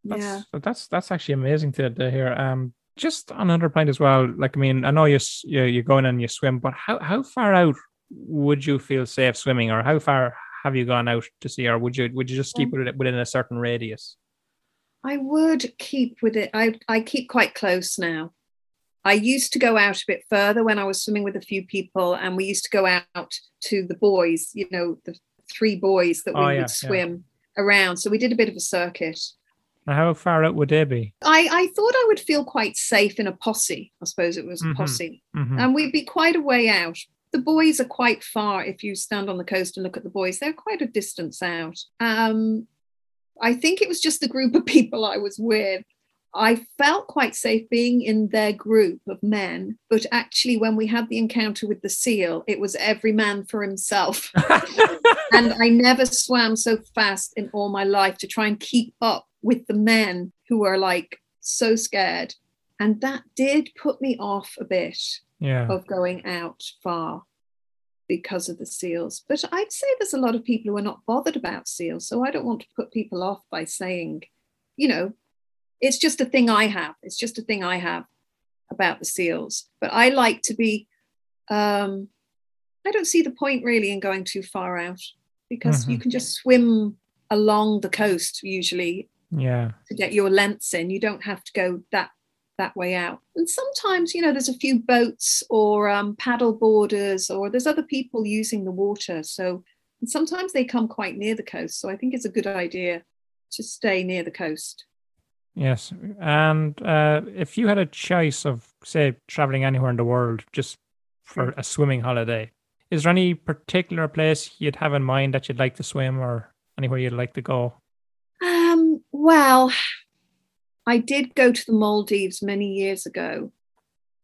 that's, 0.04 0.22
yeah. 0.22 0.42
that's 0.62 0.88
that's 0.88 1.12
actually 1.12 1.34
amazing 1.36 1.74
to, 1.74 1.90
to 1.90 2.10
hear 2.10 2.34
um 2.34 2.74
just 2.98 3.32
on 3.32 3.42
another 3.50 3.70
point 3.70 3.90
as 3.90 4.00
well 4.00 4.28
like 4.38 4.58
i 4.58 4.60
mean 4.60 4.84
i 4.86 4.92
know 4.92 5.06
you 5.06 5.16
s- 5.16 5.44
you 5.46 5.64
you 5.64 5.84
go 5.84 5.98
in 6.00 6.06
and 6.06 6.22
you 6.22 6.28
swim 6.28 6.60
but 6.60 6.74
how 6.74 7.00
how 7.00 7.22
far 7.24 7.54
out 7.54 7.76
would 8.12 8.66
you 8.66 8.80
feel 8.80 9.06
safe 9.06 9.38
swimming 9.38 9.70
or 9.72 9.84
how 9.84 10.00
far 10.00 10.36
have 10.64 10.76
you 10.76 10.86
gone 10.86 11.08
out 11.08 11.24
to 11.42 11.48
sea 11.50 11.68
or 11.68 11.78
would 11.78 11.96
you 11.96 12.10
would 12.14 12.30
you 12.30 12.36
just 12.36 12.56
keep 12.56 12.74
Um, 12.74 12.88
it 12.88 12.98
within 12.98 13.16
a 13.16 13.26
certain 13.26 13.58
radius 13.58 14.18
I 15.04 15.16
would 15.18 15.78
keep 15.78 16.18
with 16.22 16.36
it. 16.36 16.50
I, 16.54 16.80
I 16.90 17.00
keep 17.02 17.30
quite 17.30 17.54
close 17.54 17.98
now. 17.98 18.34
I 19.06 19.14
used 19.14 19.54
to 19.54 19.60
go 19.60 19.78
out 19.78 20.02
a 20.02 20.06
bit 20.08 20.24
further 20.30 20.64
when 20.66 20.80
I 20.80 20.84
was 20.84 21.02
swimming 21.02 21.24
with 21.24 21.38
a 21.38 21.42
few 21.42 21.66
people, 21.66 22.16
and 22.16 22.36
we 22.36 22.44
used 22.46 22.64
to 22.66 22.70
go 22.70 22.86
out 22.86 23.32
to 23.70 23.86
the 23.88 23.96
buoys, 23.96 24.50
you 24.54 24.68
know, 24.70 24.98
the 25.06 25.16
three 25.50 25.78
buoys 25.78 26.24
that 26.24 26.34
we 26.34 26.42
Oh, 26.42 26.50
yeah, 26.50 26.54
yeah. 26.56 26.62
would 26.62 26.70
swim 26.72 27.24
around. 27.58 27.98
So 27.98 28.10
we 28.10 28.18
did 28.18 28.34
a 28.34 28.36
bit 28.36 28.50
of 28.50 28.56
a 28.56 28.60
circuit. 28.60 29.20
Now, 29.88 29.93
how 29.95 30.13
far 30.13 30.43
out 30.43 30.56
would 30.56 30.69
they 30.69 30.84
be 30.84 31.13
I, 31.23 31.47
I 31.52 31.67
thought 31.76 31.93
I 31.95 32.06
would 32.10 32.19
feel 32.19 32.43
quite 32.43 32.76
safe 32.78 33.19
in 33.19 33.26
a 33.28 33.32
posse. 33.32 33.93
I 34.02 34.06
suppose 34.06 34.36
it 34.38 34.45
was 34.45 34.62
Mhm. 34.62 34.71
a 34.71 34.76
posse. 34.76 35.23
Mhm. 35.36 35.60
And 35.60 35.73
we'd 35.73 35.93
be 35.93 36.04
quite 36.04 36.36
a 36.36 36.41
way 36.41 36.67
out. 36.67 36.97
The 37.32 37.39
buoys 37.39 37.80
are 37.80 37.86
quite 37.86 38.23
far. 38.23 38.63
If 38.65 38.84
you 38.84 38.95
stand 38.95 39.30
on 39.30 39.38
the 39.38 39.43
coast 39.43 39.78
and 39.78 39.84
look 39.84 39.97
at 39.97 40.04
the 40.04 40.10
buoys, 40.10 40.39
they're 40.39 40.54
quite 40.54 40.82
a 40.82 40.88
distance 40.88 41.41
out. 41.41 41.78
Um, 42.00 42.67
I 43.41 43.54
think 43.54 43.82
it 43.82 43.88
was 43.88 44.02
just 44.02 44.19
the 44.21 44.28
group 44.28 44.56
of 44.56 44.65
people 44.78 45.06
I 45.06 45.17
was 45.17 45.38
with. 45.39 45.84
I 46.36 46.65
felt 46.78 47.08
quite 47.08 47.36
safe 47.36 47.67
being 47.69 48.02
in 48.02 48.28
their 48.28 48.52
group 48.54 49.00
of 49.08 49.23
men, 49.23 49.80
but 49.89 50.06
actually, 50.12 50.58
when 50.58 50.76
we 50.76 50.86
had 50.88 51.08
the 51.10 51.17
encounter 51.17 51.67
with 51.67 51.82
the 51.82 51.89
seal, 51.89 52.43
it 52.47 52.60
was 52.60 52.76
every 52.76 53.12
man 53.12 53.45
for 53.45 53.63
himself. 53.63 54.32
and 55.32 55.54
I 55.54 55.69
never 55.69 56.06
swam 56.06 56.56
so 56.56 56.78
fast 56.93 57.34
in 57.38 57.50
all 57.54 57.69
my 57.69 57.86
life 57.86 58.17
to 58.19 58.28
try 58.28 58.47
and 58.47 58.60
keep 58.60 58.93
up 59.02 59.26
with 59.48 59.66
the 59.68 59.74
men 59.96 60.34
who 60.50 60.58
were 60.60 60.78
like 60.78 61.20
so 61.40 61.74
scared. 61.78 62.36
And 62.82 63.00
that 63.00 63.24
did 63.36 63.70
put 63.82 64.02
me 64.02 64.18
off 64.20 64.50
a 64.60 64.66
bit 64.66 65.00
yeah 65.40 65.68
of 65.70 65.88
going 65.88 66.26
out 66.26 66.62
far 66.84 67.24
because 68.10 68.50
of 68.50 68.58
the 68.58 68.66
seals. 68.66 69.24
But 69.30 69.44
I'd 69.52 69.72
say 69.72 69.88
there's 70.00 70.14
a 70.14 70.26
lot 70.26 70.36
of 70.36 70.44
people 70.44 70.72
who 70.72 70.78
are 70.78 70.90
not 70.92 71.06
bothered 71.08 71.38
about 71.38 71.68
seals. 71.70 72.08
So 72.10 72.26
I 72.26 72.32
don't 72.32 72.46
want 72.46 72.62
to 72.62 72.76
put 72.76 72.92
people 72.92 73.24
off 73.24 73.42
by 73.50 73.64
saying, 73.64 74.24
you 74.76 74.90
know, 74.90 75.14
it's 75.80 75.98
just 75.98 76.20
a 76.20 76.26
thing 76.26 76.50
I 76.50 76.66
have. 76.68 76.96
It's 77.02 77.18
just 77.18 77.40
a 77.40 77.42
thing 77.42 77.64
I 77.64 77.78
have 77.78 78.04
about 78.70 79.00
the 79.00 79.06
seals. 79.06 79.70
But 79.80 79.92
I 79.94 80.10
like 80.10 80.42
to 80.44 80.56
be, 80.56 80.88
um, 81.50 82.10
I 82.86 82.92
don't 82.92 83.08
see 83.14 83.22
the 83.22 83.32
point 83.44 83.64
really 83.64 83.92
in 83.92 84.02
going 84.02 84.26
too 84.26 84.44
far 84.44 84.78
out 84.78 85.02
because 85.50 85.88
you 85.88 85.98
Mhm. 85.98 86.02
can 86.02 86.12
just 86.12 86.34
swim 86.34 86.98
along 87.30 87.82
the 87.82 87.90
coast 88.04 88.44
usually 88.44 89.10
yeah 89.32 89.72
to 89.88 89.94
get 89.94 90.13
your 90.13 90.30
lengths 90.30 90.74
in. 90.74 90.90
You 90.90 91.00
don't 91.00 91.24
have 91.24 91.44
to 91.44 91.52
go 91.54 91.82
that 91.92 92.12
that 92.58 92.76
way 92.76 92.96
out. 92.96 93.20
And 93.36 93.48
sometimes, 93.48 94.16
you 94.16 94.22
know, 94.22 94.32
there's 94.32 94.50
a 94.50 94.58
few 94.58 94.80
boats 94.80 95.44
or 95.50 95.90
um, 95.90 96.16
paddle 96.16 96.54
boarders, 96.54 97.30
or 97.30 97.50
there's 97.50 97.68
other 97.68 97.84
people 97.84 98.26
using 98.26 98.66
the 98.66 98.72
water. 98.72 99.22
So 99.24 99.63
and 100.02 100.10
sometimes 100.10 100.54
they 100.54 100.66
come 100.66 100.88
quite 100.88 101.18
near 101.18 101.36
the 101.36 101.44
coast. 101.44 101.80
So 101.80 101.90
I 101.90 101.96
think 101.96 102.13
it's 102.13 102.26
a 102.26 102.30
good 102.30 102.48
idea 102.48 103.04
to 103.52 103.63
stay 103.63 104.04
near 104.04 104.24
the 104.24 104.32
coast. 104.32 104.86
Yes, 105.56 105.92
and 106.20 106.80
uh, 106.84 107.22
if 107.36 107.58
you 107.58 107.68
had 107.68 107.80
a 107.80 107.88
choice 107.88 108.46
of, 108.46 108.68
say, 108.84 109.16
traveling 109.28 109.63
anywhere 109.63 109.90
in 109.90 109.98
the 109.98 110.04
world 110.04 110.44
just 110.52 110.78
for 111.24 111.50
a 111.58 111.63
swimming 111.63 112.02
holiday, 112.02 112.52
is 112.92 113.04
there 113.04 113.10
any 113.10 113.34
particular 113.34 114.08
place 114.08 114.52
you'd 114.60 114.76
have 114.76 114.94
in 114.94 115.04
mind 115.04 115.34
that 115.34 115.50
you'd 115.50 115.58
like 115.58 115.76
to 115.78 115.84
swim, 115.84 116.20
or 116.20 116.54
anywhere 116.78 117.00
you'd 117.00 117.13
like 117.13 117.34
to 117.34 117.42
go? 117.42 117.74
Well, 119.28 119.74
I 120.86 121.00
did 121.00 121.36
go 121.36 121.52
to 121.52 121.66
the 121.66 121.74
Maldives 121.74 122.42
many 122.42 122.72
years 122.76 123.06
ago. 123.06 123.52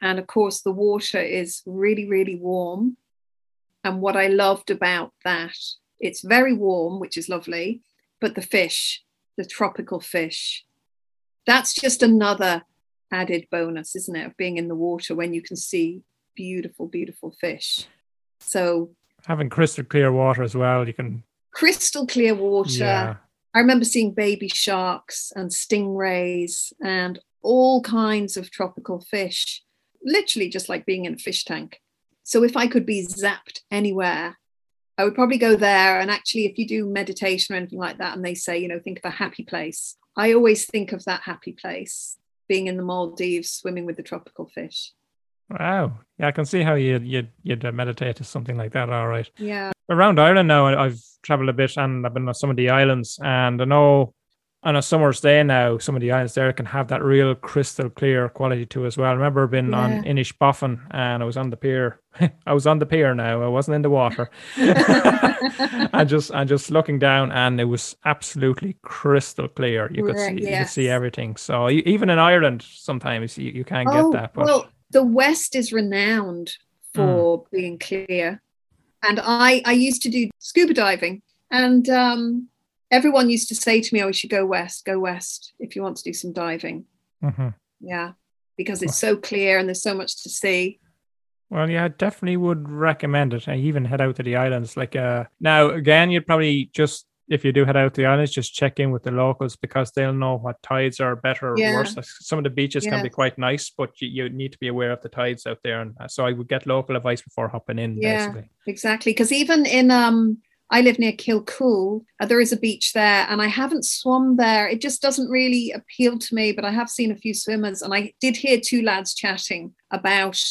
And 0.02 0.18
of 0.18 0.28
course, 0.28 0.62
the 0.62 0.72
water 0.72 1.20
is 1.20 1.62
really, 1.66 2.08
really 2.08 2.38
warm. 2.38 2.96
And 3.84 4.00
what 4.00 4.16
I 4.16 4.28
loved 4.28 4.72
about 4.72 5.12
that, 5.26 5.58
it's 6.00 6.22
very 6.22 6.54
warm, 6.54 7.02
which 7.02 7.18
is 7.18 7.28
lovely, 7.28 7.82
but 8.22 8.36
the 8.36 8.42
fish, 8.42 9.04
the 9.36 9.44
tropical 9.44 10.00
fish, 10.00 10.64
that's 11.46 11.74
just 11.74 12.02
another 12.02 12.62
added 13.12 13.48
bonus, 13.52 13.98
isn't 13.98 14.16
it, 14.16 14.28
of 14.28 14.38
being 14.38 14.56
in 14.56 14.70
the 14.70 14.82
water 14.88 15.16
when 15.16 15.34
you 15.34 15.42
can 15.42 15.58
see 15.58 16.04
beautiful, 16.34 16.88
beautiful 16.88 17.36
fish. 17.42 17.88
So, 18.40 18.92
Having 19.26 19.50
crystal 19.50 19.84
clear 19.84 20.14
water 20.14 20.44
as 20.44 20.56
well, 20.56 20.88
you 20.88 20.94
can. 20.94 21.24
crystal 21.52 22.08
clear 22.08 22.36
water. 22.36 22.86
Yeah, 22.86 23.16
I 23.54 23.60
remember 23.60 23.86
seeing 23.86 24.14
baby 24.14 24.48
sharks 24.48 25.32
and 25.36 25.52
stingrays 25.52 26.74
and 26.84 27.20
all 27.42 27.82
kinds 27.82 28.36
of 28.36 28.50
tropical 28.50 29.00
fish, 29.00 29.64
literally 30.04 30.50
just 30.50 30.70
like 30.70 30.86
being 30.86 31.06
in 31.06 31.14
a 31.14 31.18
fish 31.18 31.44
tank. 31.44 31.80
So 32.24 32.44
if 32.44 32.58
I 32.58 32.68
could 32.68 32.86
be 32.86 33.06
zapped 33.06 33.60
anywhere, 33.70 34.40
I 34.98 35.04
would 35.04 35.16
probably 35.16 35.38
go 35.38 35.56
there. 35.56 36.00
And 36.00 36.10
actually, 36.10 36.46
if 36.46 36.58
you 36.58 36.68
do 36.68 36.90
meditation 36.90 37.54
or 37.54 37.58
anything 37.58 37.80
like 37.80 37.98
that, 37.98 38.16
and 38.16 38.26
they 38.26 38.34
say, 38.34 38.58
you 38.58 38.68
know, 38.68 38.80
think 38.80 39.00
of 39.00 39.06
a 39.06 39.16
happy 39.16 39.44
place, 39.44 39.98
I 40.16 40.34
always 40.34 40.66
think 40.66 40.92
of 40.92 41.04
that 41.06 41.22
happy 41.22 41.52
place 41.52 42.18
being 42.48 42.68
in 42.68 42.78
the 42.78 42.84
Maldives, 42.84 43.52
swimming 43.52 43.86
with 43.86 43.98
the 43.98 44.04
tropical 44.04 44.48
fish. 44.48 44.92
Wow. 45.60 46.00
Yeah, 46.20 46.28
I 46.28 46.32
can 46.32 46.46
see 46.46 46.62
how 46.64 46.76
you'd 46.76 47.06
you'd, 47.06 47.30
you'd 47.44 47.66
uh, 47.66 47.72
meditate 47.72 48.16
to 48.18 48.24
something 48.24 48.58
like 48.58 48.72
that. 48.74 48.90
All 48.90 49.08
right. 49.08 49.30
Yeah. 49.38 49.72
around 49.90 50.20
Ireland 50.20 50.48
now. 50.48 50.68
I- 50.68 50.86
I've 50.86 51.00
traveled 51.22 51.50
a 51.50 51.54
bit 51.54 51.78
and 51.78 52.06
I've 52.06 52.14
been 52.14 52.28
on 52.28 52.34
some 52.34 52.50
of 52.50 52.56
the 52.56 52.70
islands, 52.70 53.20
and 53.24 53.62
I 53.62 53.66
know 53.66 54.14
on 54.66 54.78
a 54.78 54.82
summer's 54.82 55.20
day 55.20 55.44
now, 55.44 55.78
some 55.78 55.94
of 55.96 56.00
the 56.02 56.12
islands 56.12 56.36
there 56.36 56.54
can 56.54 56.66
have 56.66 56.88
that 56.88 57.04
real 57.04 57.36
crystal 57.36 57.90
clear 57.90 58.30
quality 58.30 58.66
to 58.68 58.86
as 58.86 58.98
well. 58.98 59.10
I 59.10 59.14
remember 59.14 59.46
being 59.46 59.74
on 59.74 59.92
Yeah. 59.92 60.12
Inishbofin 60.14 60.80
and 60.92 61.22
I 61.22 61.26
was 61.26 61.36
on 61.36 61.50
the 61.50 61.58
pier. 61.58 62.00
I 62.48 62.54
was 62.54 62.66
on 62.66 62.80
the 62.80 62.86
pier 62.86 63.14
now. 63.14 63.44
I 63.44 63.48
wasn't 63.48 63.76
in 63.76 63.82
the 63.82 63.90
water. 63.90 64.30
and 64.58 66.08
just 66.10 66.32
and 66.32 66.48
just 66.48 66.72
looking 66.72 67.00
down, 67.00 67.32
and 67.32 67.60
it 67.60 67.66
was 67.66 67.96
absolutely 68.06 68.78
crystal 68.84 69.48
clear. 69.48 69.90
You 69.92 70.06
could 70.06 70.18
see, 70.18 70.24
Right, 70.26 70.40
you 70.40 70.58
could 70.58 70.68
see 70.70 70.88
everything. 70.90 71.36
So 71.36 71.70
even 71.70 72.10
in 72.10 72.20
Ireland, 72.20 72.64
sometimes 72.68 73.38
you, 73.38 73.52
you 73.52 73.64
can't 73.66 73.90
oh, 73.92 74.12
get 74.12 74.20
that. 74.22 74.34
But 74.34 74.46
well, 74.46 74.68
the 74.94 75.04
West 75.04 75.56
is 75.56 75.74
renowned 75.74 76.54
for 76.94 77.44
being 77.52 77.78
clear. 77.78 78.42
And 79.02 79.20
I, 79.22 79.62
I 79.66 79.74
used 79.74 80.02
to 80.04 80.10
do 80.10 80.30
scuba 80.40 80.74
diving. 80.74 81.22
And 81.52 81.90
um, 81.90 82.48
everyone 82.90 83.30
used 83.30 83.50
to 83.50 83.56
say 83.56 83.82
to 83.82 83.94
me, 83.94 84.02
"Oh, 84.02 84.08
you 84.08 84.14
should 84.14 84.30
go 84.30 84.46
west. 84.46 84.86
Go 84.86 85.00
west 85.00 85.54
if 85.60 85.76
you 85.76 85.82
want 85.84 85.98
to 85.98 86.04
do 86.04 86.14
some 86.14 86.32
diving." 86.32 86.86
hmm 87.22 87.50
Yeah, 87.82 88.14
because 88.58 88.82
it's 88.82 88.98
so 88.98 89.18
clear 89.18 89.60
and 89.60 89.68
there's 89.68 89.84
so 89.84 89.94
much 89.94 90.24
to 90.24 90.30
see. 90.30 90.80
Well, 91.50 91.70
yeah, 91.70 91.86
I 91.86 91.90
definitely 91.90 92.38
would 92.38 92.68
recommend 92.68 93.34
it. 93.34 93.48
I 93.48 93.58
even 93.58 93.86
head 93.86 94.02
out 94.02 94.16
to 94.16 94.24
the 94.24 94.38
islands. 94.38 94.76
Like, 94.76 94.96
uh, 94.96 95.26
now 95.40 95.70
again, 95.70 96.10
you'd 96.10 96.26
probably 96.26 96.72
just 96.74 97.06
if 97.30 97.46
you 97.46 97.52
do 97.52 97.66
head 97.66 97.78
out 97.78 97.94
to 97.94 98.02
the 98.02 98.08
islands, 98.08 98.32
just 98.32 98.54
check 98.54 98.80
in 98.80 98.92
with 98.92 99.04
the 99.04 99.12
locals 99.12 99.56
because 99.56 99.92
they'll 99.92 100.14
know 100.14 100.38
what 100.38 100.62
tides 100.62 101.00
are 101.00 101.16
better 101.16 101.56
or 101.56 101.60
Yeah. 101.60 101.74
worse. 101.76 101.98
Some 102.22 102.38
of 102.40 102.44
the 102.44 102.50
beaches 102.50 102.86
can 102.86 103.02
be 103.02 103.10
quite 103.10 103.38
nice, 103.38 103.70
but 103.70 103.90
you, 104.02 104.08
you 104.08 104.30
need 104.30 104.52
to 104.52 104.60
be 104.60 104.68
aware 104.68 104.92
of 104.92 105.02
the 105.02 105.10
tides 105.10 105.46
out 105.46 105.60
there. 105.64 105.82
And 105.82 105.96
uh, 106.00 106.08
so 106.08 106.26
I 106.26 106.32
would 106.32 106.48
get 106.48 106.68
local 106.68 106.96
advice 106.96 107.22
before 107.22 107.48
hopping 107.48 107.80
in, 107.80 107.98
Yeah. 107.98 108.28
basically. 108.28 108.50
Exactly, 108.68 109.12
because 109.12 109.32
even 109.32 109.66
in 109.66 109.92
um, 109.92 110.38
I 110.70 110.82
live 110.82 110.98
near 110.98 111.12
Kilcool. 111.12 112.04
Uh, 112.20 112.26
there 112.26 112.42
is 112.42 112.52
a 112.52 112.58
beach 112.58 112.94
there, 112.94 113.28
and 113.30 113.42
I 113.42 113.48
haven't 113.48 113.86
swum 113.86 114.38
there. 114.38 114.68
It 114.68 114.82
just 114.82 115.04
doesn't 115.04 115.30
really 115.30 115.72
appeal 115.72 116.18
to 116.18 116.36
me. 116.36 116.52
But 116.52 116.66
I 116.66 116.72
have 116.72 116.90
seen 116.90 117.12
a 117.12 117.16
few 117.16 117.34
swimmers, 117.36 117.84
and 117.84 117.94
I 117.94 118.14
did 118.20 118.36
hear 118.38 118.60
two 118.60 118.82
lads 118.82 119.14
chatting 119.14 119.76
about 119.92 120.42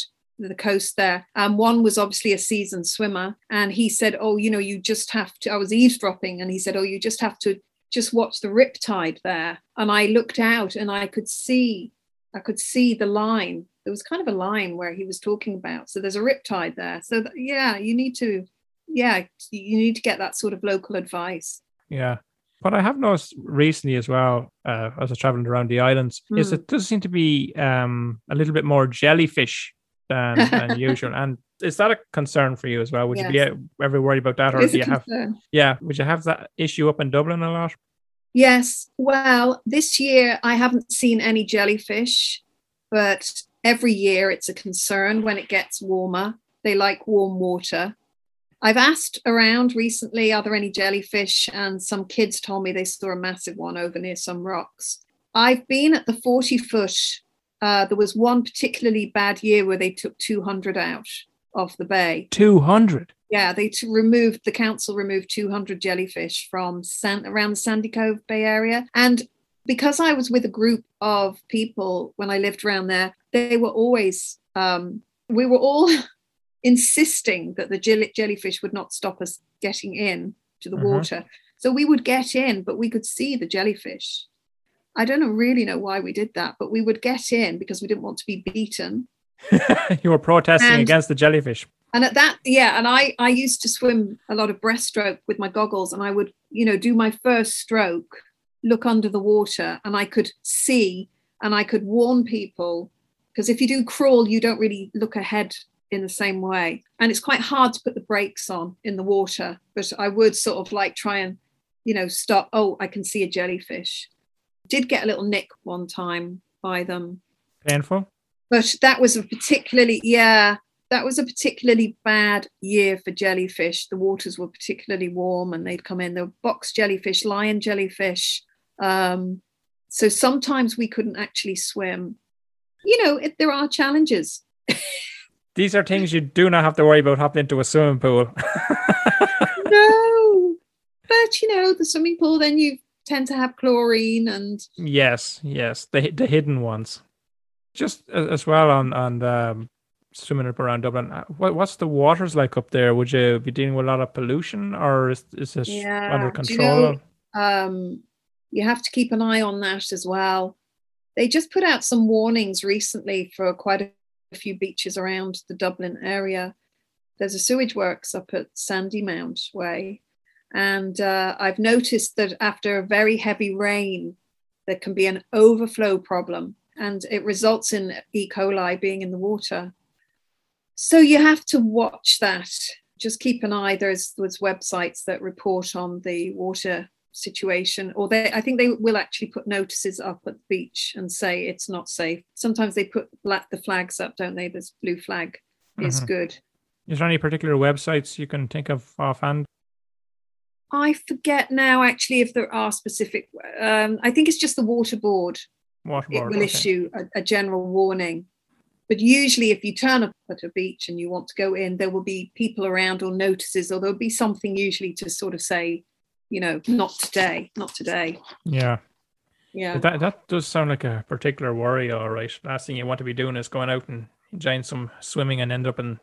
the 0.48 0.54
coast 0.54 0.96
there. 0.96 1.26
Um, 1.36 1.56
one 1.56 1.82
was 1.82 1.98
obviously 1.98 2.32
a 2.32 2.38
seasoned 2.38 2.86
swimmer, 2.86 3.36
and 3.50 3.72
he 3.72 3.88
said, 3.88 4.16
"Oh, 4.20 4.36
you 4.36 4.50
know, 4.50 4.58
you 4.58 4.78
just 4.78 5.12
have 5.12 5.38
to." 5.40 5.50
I 5.50 5.56
was 5.56 5.72
eavesdropping, 5.72 6.40
and 6.40 6.50
he 6.50 6.58
said, 6.58 6.76
"Oh, 6.76 6.82
you 6.82 6.98
just 7.00 7.20
have 7.20 7.38
to 7.40 7.60
just 7.92 8.12
watch 8.14 8.40
the 8.40 8.52
rip 8.52 8.76
tide 8.84 9.20
there." 9.24 9.58
And 9.76 9.90
I 9.90 10.06
looked 10.06 10.38
out, 10.38 10.76
and 10.76 10.90
I 10.90 11.06
could 11.06 11.28
see, 11.28 11.92
I 12.34 12.40
could 12.40 12.58
see 12.60 12.94
the 12.94 13.06
line. 13.06 13.66
There 13.84 13.92
was 13.92 14.02
kind 14.02 14.22
of 14.22 14.28
a 14.32 14.36
line 14.36 14.76
where 14.76 14.94
he 14.94 15.04
was 15.04 15.18
talking 15.18 15.54
about. 15.54 15.90
So 15.90 16.00
there's 16.00 16.16
a 16.16 16.22
rip 16.22 16.44
tide 16.44 16.74
there. 16.76 17.00
So 17.02 17.24
yeah, 17.34 17.78
you 17.78 17.96
need 17.96 18.14
to, 18.16 18.46
yeah, 18.86 19.24
you 19.50 19.76
need 19.76 19.96
to 19.96 20.02
get 20.02 20.18
that 20.18 20.36
sort 20.36 20.52
of 20.52 20.62
local 20.62 20.94
advice. 20.96 21.62
Yeah. 21.88 22.18
What 22.60 22.74
I 22.74 22.80
have 22.80 22.96
noticed 22.96 23.34
recently 23.36 23.96
as 23.96 24.08
well, 24.08 24.52
uh, 24.64 24.90
as 25.00 25.10
I 25.10 25.12
was 25.14 25.18
traveling 25.18 25.48
around 25.48 25.68
the 25.68 25.80
islands, 25.80 26.22
is 26.36 26.50
Hmm. 26.50 26.54
it 26.54 26.68
does 26.68 26.86
seem 26.86 27.00
to 27.00 27.08
be 27.08 27.52
um, 27.56 28.20
a 28.30 28.36
little 28.36 28.54
bit 28.54 28.64
more 28.64 28.86
jellyfish 28.86 29.74
than, 30.08 30.36
than 30.50 30.78
usual. 30.78 31.14
And 31.14 31.38
is 31.62 31.76
that 31.76 31.90
a 31.90 31.98
concern 32.12 32.56
for 32.56 32.68
you 32.68 32.80
as 32.80 32.92
well? 32.92 33.08
Would 33.08 33.18
you 33.18 33.28
be 33.28 33.40
ever 33.82 34.00
worried 34.00 34.18
about 34.18 34.36
that, 34.38 34.54
or 34.54 34.66
do 34.66 34.76
you 34.76 34.84
have? 34.84 35.04
concern. 35.04 35.38
Yeah, 35.50 35.76
would 35.80 35.98
you 35.98 36.04
have 36.04 36.24
that 36.24 36.50
issue 36.56 36.88
up 36.88 37.00
in 37.00 37.10
Dublin 37.10 37.42
a 37.42 37.50
lot? 37.50 37.74
Yes. 38.34 38.90
Well, 38.96 39.62
this 39.66 40.00
year 40.00 40.38
I 40.42 40.54
haven't 40.54 40.90
seen 40.90 41.20
any 41.20 41.44
jellyfish, 41.44 42.42
but 42.90 43.42
every 43.62 43.92
year 43.92 44.30
it's 44.30 44.48
a 44.48 44.54
concern 44.54 45.22
when 45.22 45.38
it 45.38 45.48
gets 45.48 45.82
warmer. 45.82 46.38
They 46.64 46.74
like 46.74 47.06
warm 47.06 47.38
water. 47.38 47.96
I've 48.64 48.76
asked 48.76 49.20
around 49.26 49.74
recently, 49.74 50.32
are 50.32 50.42
there 50.42 50.54
any 50.54 50.70
jellyfish? 50.70 51.48
And 51.52 51.82
some 51.82 52.04
kids 52.04 52.40
told 52.40 52.62
me 52.62 52.70
they 52.70 52.84
saw 52.84 53.10
a 53.10 53.16
massive 53.16 53.56
one 53.56 53.76
over 53.76 53.98
near 53.98 54.14
some 54.14 54.44
rocks. 54.44 55.04
I've 55.34 55.66
been 55.66 55.94
at 55.94 56.06
the 56.06 56.12
40 56.12 56.58
foot. 56.58 56.96
Uh, 57.62 57.86
there 57.86 57.96
was 57.96 58.14
one 58.14 58.42
particularly 58.42 59.06
bad 59.06 59.42
year 59.42 59.64
where 59.64 59.78
they 59.78 59.90
took 59.90 60.18
200 60.18 60.76
out 60.76 61.06
of 61.54 61.74
the 61.78 61.84
bay. 61.84 62.28
Two 62.30 62.58
hundred. 62.60 63.12
Yeah, 63.30 63.52
they 63.54 63.68
t- 63.70 63.86
removed 63.88 64.40
the 64.44 64.52
council 64.52 64.94
removed 64.96 65.30
200 65.30 65.80
jellyfish 65.80 66.48
from 66.50 66.82
San, 66.84 67.24
around 67.24 67.50
the 67.52 67.56
Sandycove 67.56 68.18
Bay 68.26 68.42
Area, 68.44 68.86
and 68.94 69.22
because 69.64 70.00
I 70.00 70.12
was 70.12 70.28
with 70.30 70.44
a 70.44 70.48
group 70.60 70.84
of 71.00 71.40
people 71.48 72.12
when 72.16 72.30
I 72.30 72.38
lived 72.38 72.64
around 72.64 72.88
there, 72.88 73.14
they 73.32 73.56
were 73.56 73.70
always 73.70 74.38
um, 74.56 75.02
we 75.28 75.46
were 75.46 75.56
all 75.58 75.88
insisting 76.62 77.54
that 77.56 77.70
the 77.70 77.78
jelly- 77.78 78.12
jellyfish 78.14 78.62
would 78.62 78.72
not 78.72 78.92
stop 78.92 79.20
us 79.20 79.38
getting 79.60 79.94
in 79.94 80.34
to 80.60 80.68
the 80.70 80.76
Mhm. 80.76 80.84
water. 80.90 81.24
So 81.58 81.72
we 81.72 81.84
would 81.84 82.04
get 82.04 82.34
in, 82.34 82.62
but 82.62 82.76
we 82.78 82.90
could 82.90 83.06
see 83.06 83.36
the 83.36 83.46
jellyfish. 83.46 84.26
I 84.96 85.04
don't 85.04 85.20
know, 85.20 85.28
really 85.28 85.64
know 85.64 85.78
why 85.78 86.00
we 86.00 86.12
did 86.12 86.30
that, 86.34 86.56
but 86.58 86.70
we 86.70 86.80
would 86.82 87.00
get 87.02 87.32
in 87.32 87.58
because 87.58 87.80
we 87.80 87.88
didn't 87.88 88.02
want 88.02 88.18
to 88.18 88.26
be 88.26 88.42
beaten. 88.52 89.08
you 90.02 90.10
were 90.10 90.18
protesting 90.18 90.70
And- 90.72 90.82
against 90.82 91.08
the 91.08 91.14
jellyfish. 91.14 91.66
and 91.94 92.04
at 92.04 92.14
that 92.14 92.38
yeah 92.44 92.78
and 92.78 92.86
i 92.86 93.12
i 93.18 93.28
used 93.28 93.60
to 93.62 93.68
swim 93.68 94.18
a 94.30 94.34
lot 94.36 94.50
of 94.50 94.60
breaststroke 94.60 95.18
with 95.26 95.38
my 95.38 95.48
goggles 95.48 95.92
and 95.92 96.00
i 96.02 96.10
would 96.12 96.32
you 96.48 96.64
know 96.64 96.76
do 96.76 96.94
my 96.94 97.10
first 97.10 97.58
stroke 97.58 98.16
look 98.62 98.86
under 98.86 99.08
the 99.08 99.18
water 99.18 99.80
and 99.84 99.96
i 99.96 100.04
could 100.04 100.30
see 100.42 101.08
and 101.42 101.54
i 101.56 101.64
could 101.64 101.82
warn 101.82 102.22
people 102.24 102.90
because 103.32 103.48
if 103.48 103.60
you 103.60 103.66
do 103.66 103.84
crawl 103.84 104.28
you 104.28 104.40
don't 104.40 104.60
really 104.60 104.90
look 104.94 105.16
ahead 105.16 105.54
in 105.90 106.02
the 106.02 106.08
same 106.08 106.40
way 106.40 106.82
and 107.00 107.10
it's 107.10 107.20
quite 107.28 107.40
hard 107.40 107.72
to 107.72 107.80
put 107.84 107.94
the 107.94 108.00
brakes 108.12 108.48
on 108.48 108.76
in 108.84 108.96
the 108.96 109.02
water 109.02 109.58
but 109.74 109.92
i 109.98 110.06
would 110.08 110.36
sort 110.36 110.64
of 110.64 110.72
like 110.72 110.94
try 110.94 111.18
and 111.18 111.36
you 111.84 111.92
know 111.94 112.06
stop 112.08 112.48
oh 112.52 112.76
i 112.78 112.86
can 112.86 113.02
see 113.02 113.22
a 113.24 113.28
jellyfish 113.28 114.08
did 114.72 114.88
get 114.88 115.04
a 115.04 115.06
little 115.06 115.24
nick 115.24 115.50
one 115.64 115.86
time 115.86 116.40
by 116.62 116.82
them. 116.82 117.20
Painful. 117.66 118.08
but 118.48 118.74
that 118.80 119.00
was 119.00 119.16
a 119.16 119.22
particularly 119.22 120.00
yeah 120.02 120.56
that 120.90 121.04
was 121.04 121.18
a 121.18 121.24
particularly 121.24 121.96
bad 122.04 122.48
year 122.60 122.98
for 122.98 123.12
jellyfish. 123.12 123.86
The 123.86 123.96
waters 123.96 124.38
were 124.38 124.48
particularly 124.48 125.08
warm 125.08 125.54
and 125.54 125.66
they'd 125.66 125.84
come 125.84 126.00
in. 126.02 126.12
There 126.12 126.26
were 126.26 126.32
box 126.42 126.72
jellyfish 126.72 127.24
lion 127.24 127.60
jellyfish. 127.60 128.42
Um, 128.82 129.40
so 129.88 130.10
sometimes 130.10 130.76
we 130.76 130.88
couldn't 130.88 131.16
actually 131.16 131.56
swim. 131.56 132.16
You 132.84 133.04
know 133.04 133.16
it, 133.16 133.36
there 133.38 133.52
are 133.52 133.68
challenges. 133.68 134.42
These 135.54 135.74
are 135.74 135.84
things 135.84 136.14
you 136.14 136.22
do 136.22 136.48
not 136.48 136.64
have 136.64 136.76
to 136.76 136.84
worry 136.84 137.00
about 137.00 137.18
hopping 137.18 137.40
into 137.40 137.60
a 137.60 137.64
swimming 137.64 138.00
pool. 138.00 138.26
no 139.66 140.56
but 141.08 141.42
you 141.42 141.48
know 141.54 141.74
the 141.74 141.84
swimming 141.84 142.16
pool 142.18 142.38
then 142.38 142.58
you 142.58 142.78
tend 143.04 143.26
to 143.28 143.36
have 143.36 143.56
chlorine 143.56 144.28
and 144.28 144.60
yes, 144.76 145.40
yes, 145.42 145.86
the 145.86 146.10
the 146.10 146.26
hidden 146.26 146.60
ones. 146.60 147.02
Just 147.74 148.08
as 148.10 148.46
well 148.46 148.70
on 148.70 148.92
on 148.92 149.18
the, 149.18 149.68
swimming 150.12 150.46
up 150.46 150.60
around 150.60 150.82
Dublin. 150.82 151.10
uh, 151.10 151.24
What 151.38 151.54
what's 151.54 151.76
the 151.76 151.86
waters 151.88 152.36
like 152.36 152.56
up 152.58 152.70
there? 152.70 152.94
Would 152.94 153.12
you 153.12 153.38
be 153.40 153.50
dealing 153.50 153.74
with 153.74 153.86
a 153.86 153.90
lot 153.90 154.00
of 154.00 154.12
pollution, 154.14 154.74
or 154.74 155.10
is 155.10 155.24
is 155.36 155.54
this 155.54 155.68
Yeah, 155.68 156.14
under 156.14 156.30
do 156.30 156.52
you 156.52 156.58
control? 156.58 156.80
know- 156.92 157.00
um, 157.40 158.02
you 158.50 158.62
have 158.64 158.82
to 158.82 158.90
keep 158.90 159.10
an 159.12 159.22
eye 159.22 159.40
on 159.40 159.60
that 159.60 159.90
as 159.92 160.04
well. 160.06 160.56
They 161.16 161.28
just 161.28 161.50
put 161.50 161.62
out 161.64 161.82
some 161.84 162.06
warnings 162.08 162.62
recently 162.62 163.32
for 163.34 163.54
quite 163.54 163.94
a 164.32 164.36
few 164.36 164.58
beaches 164.58 164.98
around 164.98 165.40
the 165.48 165.54
Dublin 165.54 165.98
area. 166.02 166.54
There's 167.18 167.34
a 167.34 167.38
sewage 167.38 167.74
works 167.74 168.14
up 168.14 168.34
at 168.34 168.48
Sandymount 168.54 169.40
Way. 169.54 170.02
And 170.54 171.00
uh, 171.00 171.36
I've 171.38 171.58
noticed 171.58 172.16
that 172.16 172.34
after 172.40 172.78
a 172.78 172.86
very 172.86 173.16
heavy 173.16 173.54
rain, 173.54 174.16
there 174.66 174.76
can 174.76 174.94
be 174.94 175.06
an 175.06 175.24
overflow 175.32 175.98
problem 175.98 176.56
and 176.76 177.04
it 177.10 177.24
results 177.24 177.72
in 177.72 177.94
E. 178.12 178.28
coli 178.28 178.80
being 178.80 179.02
in 179.02 179.10
the 179.10 179.18
water. 179.18 179.72
So 180.74 180.98
you 180.98 181.18
have 181.18 181.44
to 181.46 181.58
watch 181.60 182.18
that. 182.20 182.50
Just 182.98 183.20
keep 183.20 183.42
an 183.42 183.52
eye. 183.52 183.76
There's 183.76 184.14
there's 184.16 184.38
websites 184.38 185.04
that 185.04 185.20
report 185.20 185.74
on 185.74 186.00
the 186.00 186.32
water 186.34 186.88
situation, 187.12 187.92
or 187.94 188.08
they 188.08 188.30
I 188.32 188.40
think 188.40 188.58
they 188.58 188.70
will 188.70 188.96
actually 188.96 189.28
put 189.28 189.46
notices 189.46 190.00
up 190.00 190.20
at 190.26 190.34
the 190.34 190.40
beach 190.48 190.94
and 190.96 191.10
say 191.10 191.46
it's 191.46 191.68
not 191.68 191.88
safe. 191.88 192.22
Sometimes 192.34 192.74
they 192.74 192.84
put 192.84 193.08
black 193.22 193.50
the 193.50 193.58
flags 193.58 194.00
up, 194.00 194.16
don't 194.16 194.34
they? 194.34 194.48
This 194.48 194.72
blue 194.82 195.00
flag 195.00 195.38
is 195.80 196.00
Mhm. 196.00 196.06
good. 196.06 196.38
Is 196.88 196.98
there 196.98 197.08
any 197.08 197.18
particular 197.18 197.54
websites 197.54 198.18
you 198.18 198.26
can 198.26 198.48
think 198.48 198.68
of 198.68 198.92
offhand? 198.98 199.46
I 200.72 200.94
forget 200.94 201.50
now 201.50 201.82
actually 201.82 202.20
if 202.20 202.32
there 202.32 202.52
are 202.52 202.72
specific. 202.72 203.28
Um, 203.60 203.98
I 204.02 204.10
think 204.10 204.28
it's 204.28 204.38
just 204.38 204.56
the 204.56 204.64
water 204.64 204.96
board. 204.96 205.38
It 205.84 205.90
will 206.10 206.36
okay. 206.36 206.44
issue 206.44 206.88
a, 206.94 207.20
a 207.20 207.22
general 207.22 207.66
warning. 207.66 208.26
But 208.88 209.00
usually, 209.00 209.50
if 209.50 209.64
you 209.64 209.74
turn 209.74 210.02
up 210.02 210.12
at 210.30 210.42
a 210.42 210.50
beach 210.50 210.88
and 210.88 210.98
you 211.00 211.08
want 211.10 211.28
to 211.28 211.34
go 211.34 211.54
in, 211.54 211.76
there 211.76 211.90
will 211.90 212.02
be 212.02 212.30
people 212.34 212.66
around 212.66 213.02
or 213.02 213.10
notices, 213.10 213.72
or 213.72 213.80
there'll 213.80 213.96
be 213.96 214.10
something 214.10 214.56
usually 214.56 214.92
to 214.94 215.08
sort 215.08 215.34
of 215.34 215.40
say, 215.40 215.84
you 216.28 216.40
know, 216.40 216.60
not 216.66 216.92
today, 216.98 217.50
not 217.56 217.74
today. 217.74 218.18
Yeah. 218.44 218.78
Yeah. 219.54 219.78
That 219.78 220.00
that 220.00 220.28
does 220.28 220.46
sound 220.46 220.70
like 220.70 220.84
a 220.84 221.04
particular 221.08 221.54
worry, 221.54 221.90
all 221.90 222.10
right. 222.10 222.32
Last 222.44 222.66
thing 222.66 222.76
you 222.76 222.86
want 222.86 222.98
to 222.98 223.04
be 223.04 223.14
doing 223.14 223.36
is 223.36 223.48
going 223.48 223.70
out 223.70 223.88
and 223.88 224.06
enjoying 224.32 224.62
some 224.62 224.90
swimming 225.00 225.40
and 225.40 225.52
end 225.52 225.66
up 225.66 225.78
in 225.78 226.00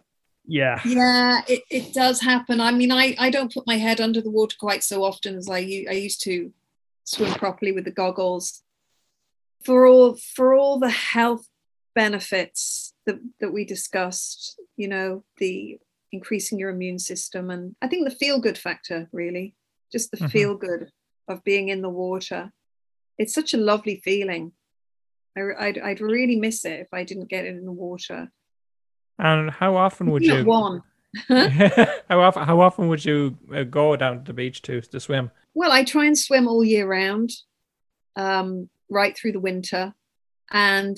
yeah. 0.49 0.81
yeah 0.83 1.41
it, 1.47 1.61
it 1.69 1.93
does 1.93 2.19
happen. 2.21 2.59
I 2.59 2.71
mean 2.71 2.91
I, 2.91 3.15
I 3.19 3.29
don't 3.29 3.53
put 3.53 3.67
my 3.67 3.77
head 3.77 4.01
under 4.01 4.21
the 4.21 4.31
water 4.31 4.57
quite 4.59 4.83
so 4.83 5.03
often 5.03 5.37
as 5.37 5.47
i 5.49 5.59
i 5.89 5.93
used 6.07 6.21
to 6.23 6.51
swim 7.03 7.33
properly 7.35 7.71
with 7.71 7.85
the 7.85 7.91
goggles. 7.91 8.63
For 9.65 9.85
all 9.85 10.15
for 10.35 10.53
all 10.55 10.79
the 10.79 10.89
health 10.89 11.45
benefits 11.95 12.93
that, 13.05 13.19
that 13.39 13.51
we 13.53 13.65
discussed 13.65 14.59
you 14.77 14.87
know 14.87 15.23
the 15.37 15.77
increasing 16.11 16.57
your 16.59 16.69
immune 16.71 16.99
system 16.99 17.49
and 17.51 17.75
i 17.81 17.87
think 17.87 18.07
the 18.07 18.15
feel 18.15 18.39
good 18.39 18.57
factor 18.57 19.07
really. 19.11 19.55
Just 19.91 20.11
the 20.11 20.17
Mhm. 20.17 20.31
feel 20.31 20.55
good 20.55 20.91
of 21.27 21.43
being 21.43 21.69
in 21.69 21.81
the 21.81 21.89
water. 21.89 22.51
It's 23.17 23.33
such 23.33 23.53
a 23.53 23.57
lovely 23.71 23.97
feeling. 24.03 24.53
I, 25.37 25.41
I'd, 25.65 25.77
I'd 25.77 26.01
really 26.01 26.37
miss 26.37 26.65
it 26.65 26.79
if 26.79 26.89
i 26.93 27.03
didn't 27.03 27.29
get 27.29 27.45
it 27.45 27.55
in 27.55 27.65
the 27.65 27.71
water 27.87 28.31
And 29.19 29.51
how 29.51 29.75
often 29.75 30.11
would 30.11 30.25
you 30.25 30.43
one 30.45 30.81
how 31.29 32.21
often? 32.21 32.43
How 32.43 32.61
often 32.61 32.87
would 32.87 33.03
you 33.03 33.37
uh, 33.53 33.63
go 33.63 33.95
down 33.95 34.19
to 34.19 34.23
the 34.25 34.33
beach 34.33 34.61
to 34.63 34.81
to 34.81 34.99
swim? 34.99 35.31
Well, 35.53 35.71
I 35.71 35.83
try 35.83 36.05
and 36.05 36.17
swim 36.17 36.47
all 36.47 36.63
year 36.63 36.87
round, 36.87 37.31
um, 38.15 38.69
right 38.89 39.17
through 39.17 39.31
the 39.31 39.39
winter, 39.39 39.93
and 40.51 40.97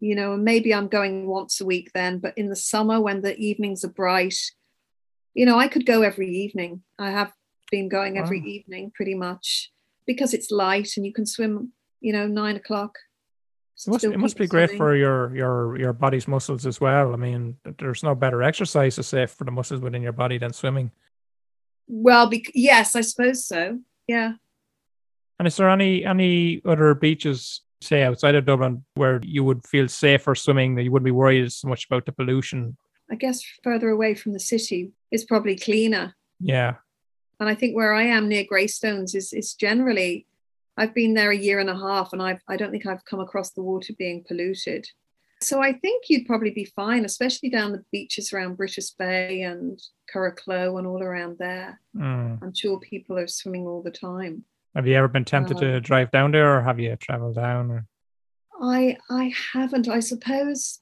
you 0.00 0.14
know 0.14 0.36
maybe 0.36 0.74
I'm 0.74 0.88
going 0.88 1.26
once 1.26 1.60
a 1.60 1.66
week 1.66 1.90
then. 1.94 2.18
But 2.18 2.36
in 2.36 2.48
the 2.48 2.56
summer, 2.56 3.00
when 3.00 3.20
the 3.20 3.36
evenings 3.36 3.84
are 3.84 3.92
bright, 3.92 4.38
you 5.34 5.44
know 5.44 5.58
I 5.58 5.68
could 5.68 5.86
go 5.86 6.02
every 6.02 6.30
evening. 6.30 6.82
I 6.98 7.10
have 7.10 7.32
been 7.70 7.88
going 7.88 8.18
every 8.18 8.40
Wow. 8.40 8.46
evening 8.46 8.92
pretty 8.94 9.14
much 9.14 9.70
because 10.06 10.34
it's 10.34 10.50
light 10.50 10.90
and 10.96 11.04
you 11.06 11.12
can 11.12 11.26
swim. 11.26 11.72
You 12.00 12.12
know, 12.12 12.26
nine 12.26 12.56
o'clock. 12.56 12.96
It 13.74 13.90
must, 13.90 14.04
it 14.04 14.18
must 14.18 14.36
be 14.36 14.46
great 14.46 14.70
for 14.76 14.94
your 14.94 15.34
your 15.34 15.78
your 15.78 15.92
body's 15.92 16.28
muscles 16.28 16.66
as 16.66 16.80
well. 16.80 17.12
I 17.12 17.16
mean, 17.16 17.56
there's 17.78 18.02
no 18.02 18.14
better 18.14 18.42
exercise 18.42 18.94
to 18.96 19.02
say 19.02 19.26
for 19.26 19.44
the 19.44 19.50
muscles 19.50 19.80
within 19.80 20.02
your 20.02 20.12
body 20.12 20.38
than 20.38 20.52
swimming. 20.52 20.90
Well, 21.88 22.28
bec- 22.30 22.54
yes, 22.54 22.94
I 22.94 23.00
suppose 23.00 23.44
so. 23.44 23.80
Yeah. 24.06 24.34
And 25.38 25.48
is 25.48 25.56
there 25.56 25.70
any 25.70 26.04
any 26.04 26.60
other 26.64 26.94
beaches, 26.94 27.62
say 27.80 28.04
outside 28.04 28.36
of 28.36 28.44
Dublin, 28.44 28.84
where 28.94 29.20
you 29.24 29.42
would 29.42 29.66
feel 29.66 29.88
safer 29.88 30.34
swimming? 30.34 30.76
That 30.76 30.84
you 30.84 30.92
wouldn't 30.92 31.06
be 31.06 31.10
worried 31.10 31.44
as 31.44 31.64
much 31.64 31.86
about 31.86 32.06
the 32.06 32.12
pollution? 32.12 32.76
I 33.10 33.16
guess 33.16 33.42
further 33.64 33.88
away 33.88 34.14
from 34.14 34.32
the 34.32 34.40
city 34.40 34.92
is 35.10 35.24
probably 35.24 35.56
cleaner. 35.56 36.14
Yeah, 36.40 36.76
And 37.40 37.48
I 37.48 37.54
think 37.54 37.74
where 37.76 37.94
I 37.94 38.04
am 38.04 38.28
near 38.28 38.44
Greystones 38.44 39.14
is 39.14 39.32
is 39.32 39.54
generally 39.54 40.26
I've 40.76 40.94
been 40.94 41.14
there 41.14 41.30
a 41.30 41.36
year 41.36 41.58
and 41.58 41.70
a 41.70 41.76
half 41.76 42.12
and 42.12 42.22
I've 42.22 42.40
I 42.48 42.56
don't 42.56 42.70
think 42.70 42.86
I've 42.86 43.04
come 43.04 43.20
across 43.20 43.50
the 43.50 43.62
water 43.62 43.92
being 43.98 44.24
polluted. 44.26 44.86
So 45.40 45.60
I 45.60 45.72
think 45.72 46.04
you'd 46.08 46.26
probably 46.26 46.50
be 46.50 46.64
fine, 46.64 47.04
especially 47.04 47.50
down 47.50 47.72
the 47.72 47.84
beaches 47.90 48.32
around 48.32 48.56
Brittas 48.56 48.96
Bay 48.96 49.42
and 49.42 49.80
Curracloe 50.12 50.78
and 50.78 50.86
all 50.86 51.02
around 51.02 51.36
there. 51.38 51.80
Mm. 51.96 52.40
I'm 52.40 52.54
sure 52.54 52.78
people 52.78 53.18
are 53.18 53.26
swimming 53.26 53.66
all 53.66 53.82
the 53.82 53.90
time. 53.90 54.44
Have 54.76 54.86
you 54.86 54.94
ever 54.94 55.08
been 55.08 55.24
tempted 55.24 55.58
to 55.58 55.76
Um, 55.76 55.82
drive 55.82 56.10
down 56.12 56.30
there, 56.30 56.56
or 56.56 56.62
have 56.62 56.78
you 56.78 56.94
traveled 56.96 57.34
down? 57.34 57.70
Or? 57.70 57.86
I 58.60 58.96
I 59.10 59.34
haven't. 59.52 59.88
I 59.88 60.00
suppose. 60.00 60.80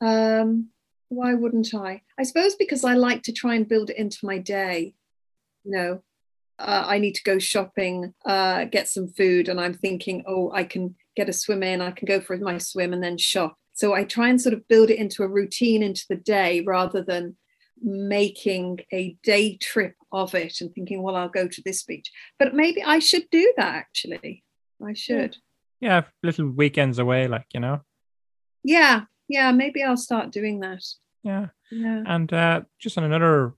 Um, 0.00 0.68
why 1.08 1.34
wouldn't 1.34 1.74
I? 1.74 2.02
I 2.18 2.22
suppose 2.22 2.54
because 2.54 2.84
I 2.84 2.94
like 2.94 3.22
to 3.24 3.32
try 3.32 3.56
and 3.56 3.68
build 3.68 3.90
it 3.90 3.98
into 3.98 4.24
my 4.24 4.38
day. 4.38 4.94
You 5.64 5.70
know, 5.72 6.02
uh, 6.58 6.84
I 6.86 6.98
need 6.98 7.14
to 7.14 7.22
go 7.24 7.38
shopping, 7.38 8.14
uh, 8.24 8.64
get 8.66 8.88
some 8.88 9.08
food, 9.08 9.48
and 9.48 9.60
I'm 9.60 9.74
thinking, 9.74 10.24
oh, 10.26 10.50
I 10.52 10.64
can 10.64 10.94
get 11.16 11.28
a 11.28 11.32
swim 11.32 11.62
in. 11.62 11.80
I 11.80 11.90
can 11.90 12.06
go 12.06 12.20
for 12.20 12.36
my 12.36 12.58
swim 12.58 12.92
and 12.92 13.02
then 13.02 13.18
shop. 13.18 13.56
So 13.74 13.94
I 13.94 14.04
try 14.04 14.28
and 14.28 14.40
sort 14.40 14.52
of 14.54 14.66
build 14.68 14.90
it 14.90 14.98
into 14.98 15.22
a 15.22 15.28
routine 15.28 15.82
into 15.82 16.04
the 16.08 16.16
day 16.16 16.60
rather 16.60 17.02
than 17.02 17.36
making 17.80 18.80
a 18.92 19.16
day 19.22 19.56
trip 19.56 19.94
of 20.12 20.34
it 20.34 20.60
and 20.60 20.72
thinking, 20.74 21.02
well, 21.02 21.16
I'll 21.16 21.28
go 21.28 21.48
to 21.48 21.62
this 21.64 21.82
beach. 21.82 22.10
But 22.38 22.54
maybe 22.54 22.82
I 22.82 22.98
should 22.98 23.24
do 23.30 23.52
that 23.56 23.74
actually. 23.74 24.44
I 24.84 24.94
should. 24.94 25.36
Yeah, 25.80 26.02
little 26.22 26.48
weekends 26.50 26.98
away, 26.98 27.26
like 27.28 27.46
you 27.54 27.60
know. 27.60 27.80
Yeah, 28.62 29.02
yeah, 29.28 29.50
maybe 29.52 29.82
I'll 29.82 29.96
start 29.96 30.30
doing 30.30 30.60
that. 30.60 30.84
Yeah, 31.24 31.48
Yeah. 31.70 32.02
and 32.06 32.32
uh, 32.32 32.60
just 32.80 32.98
on 32.98 33.04
another 33.04 33.54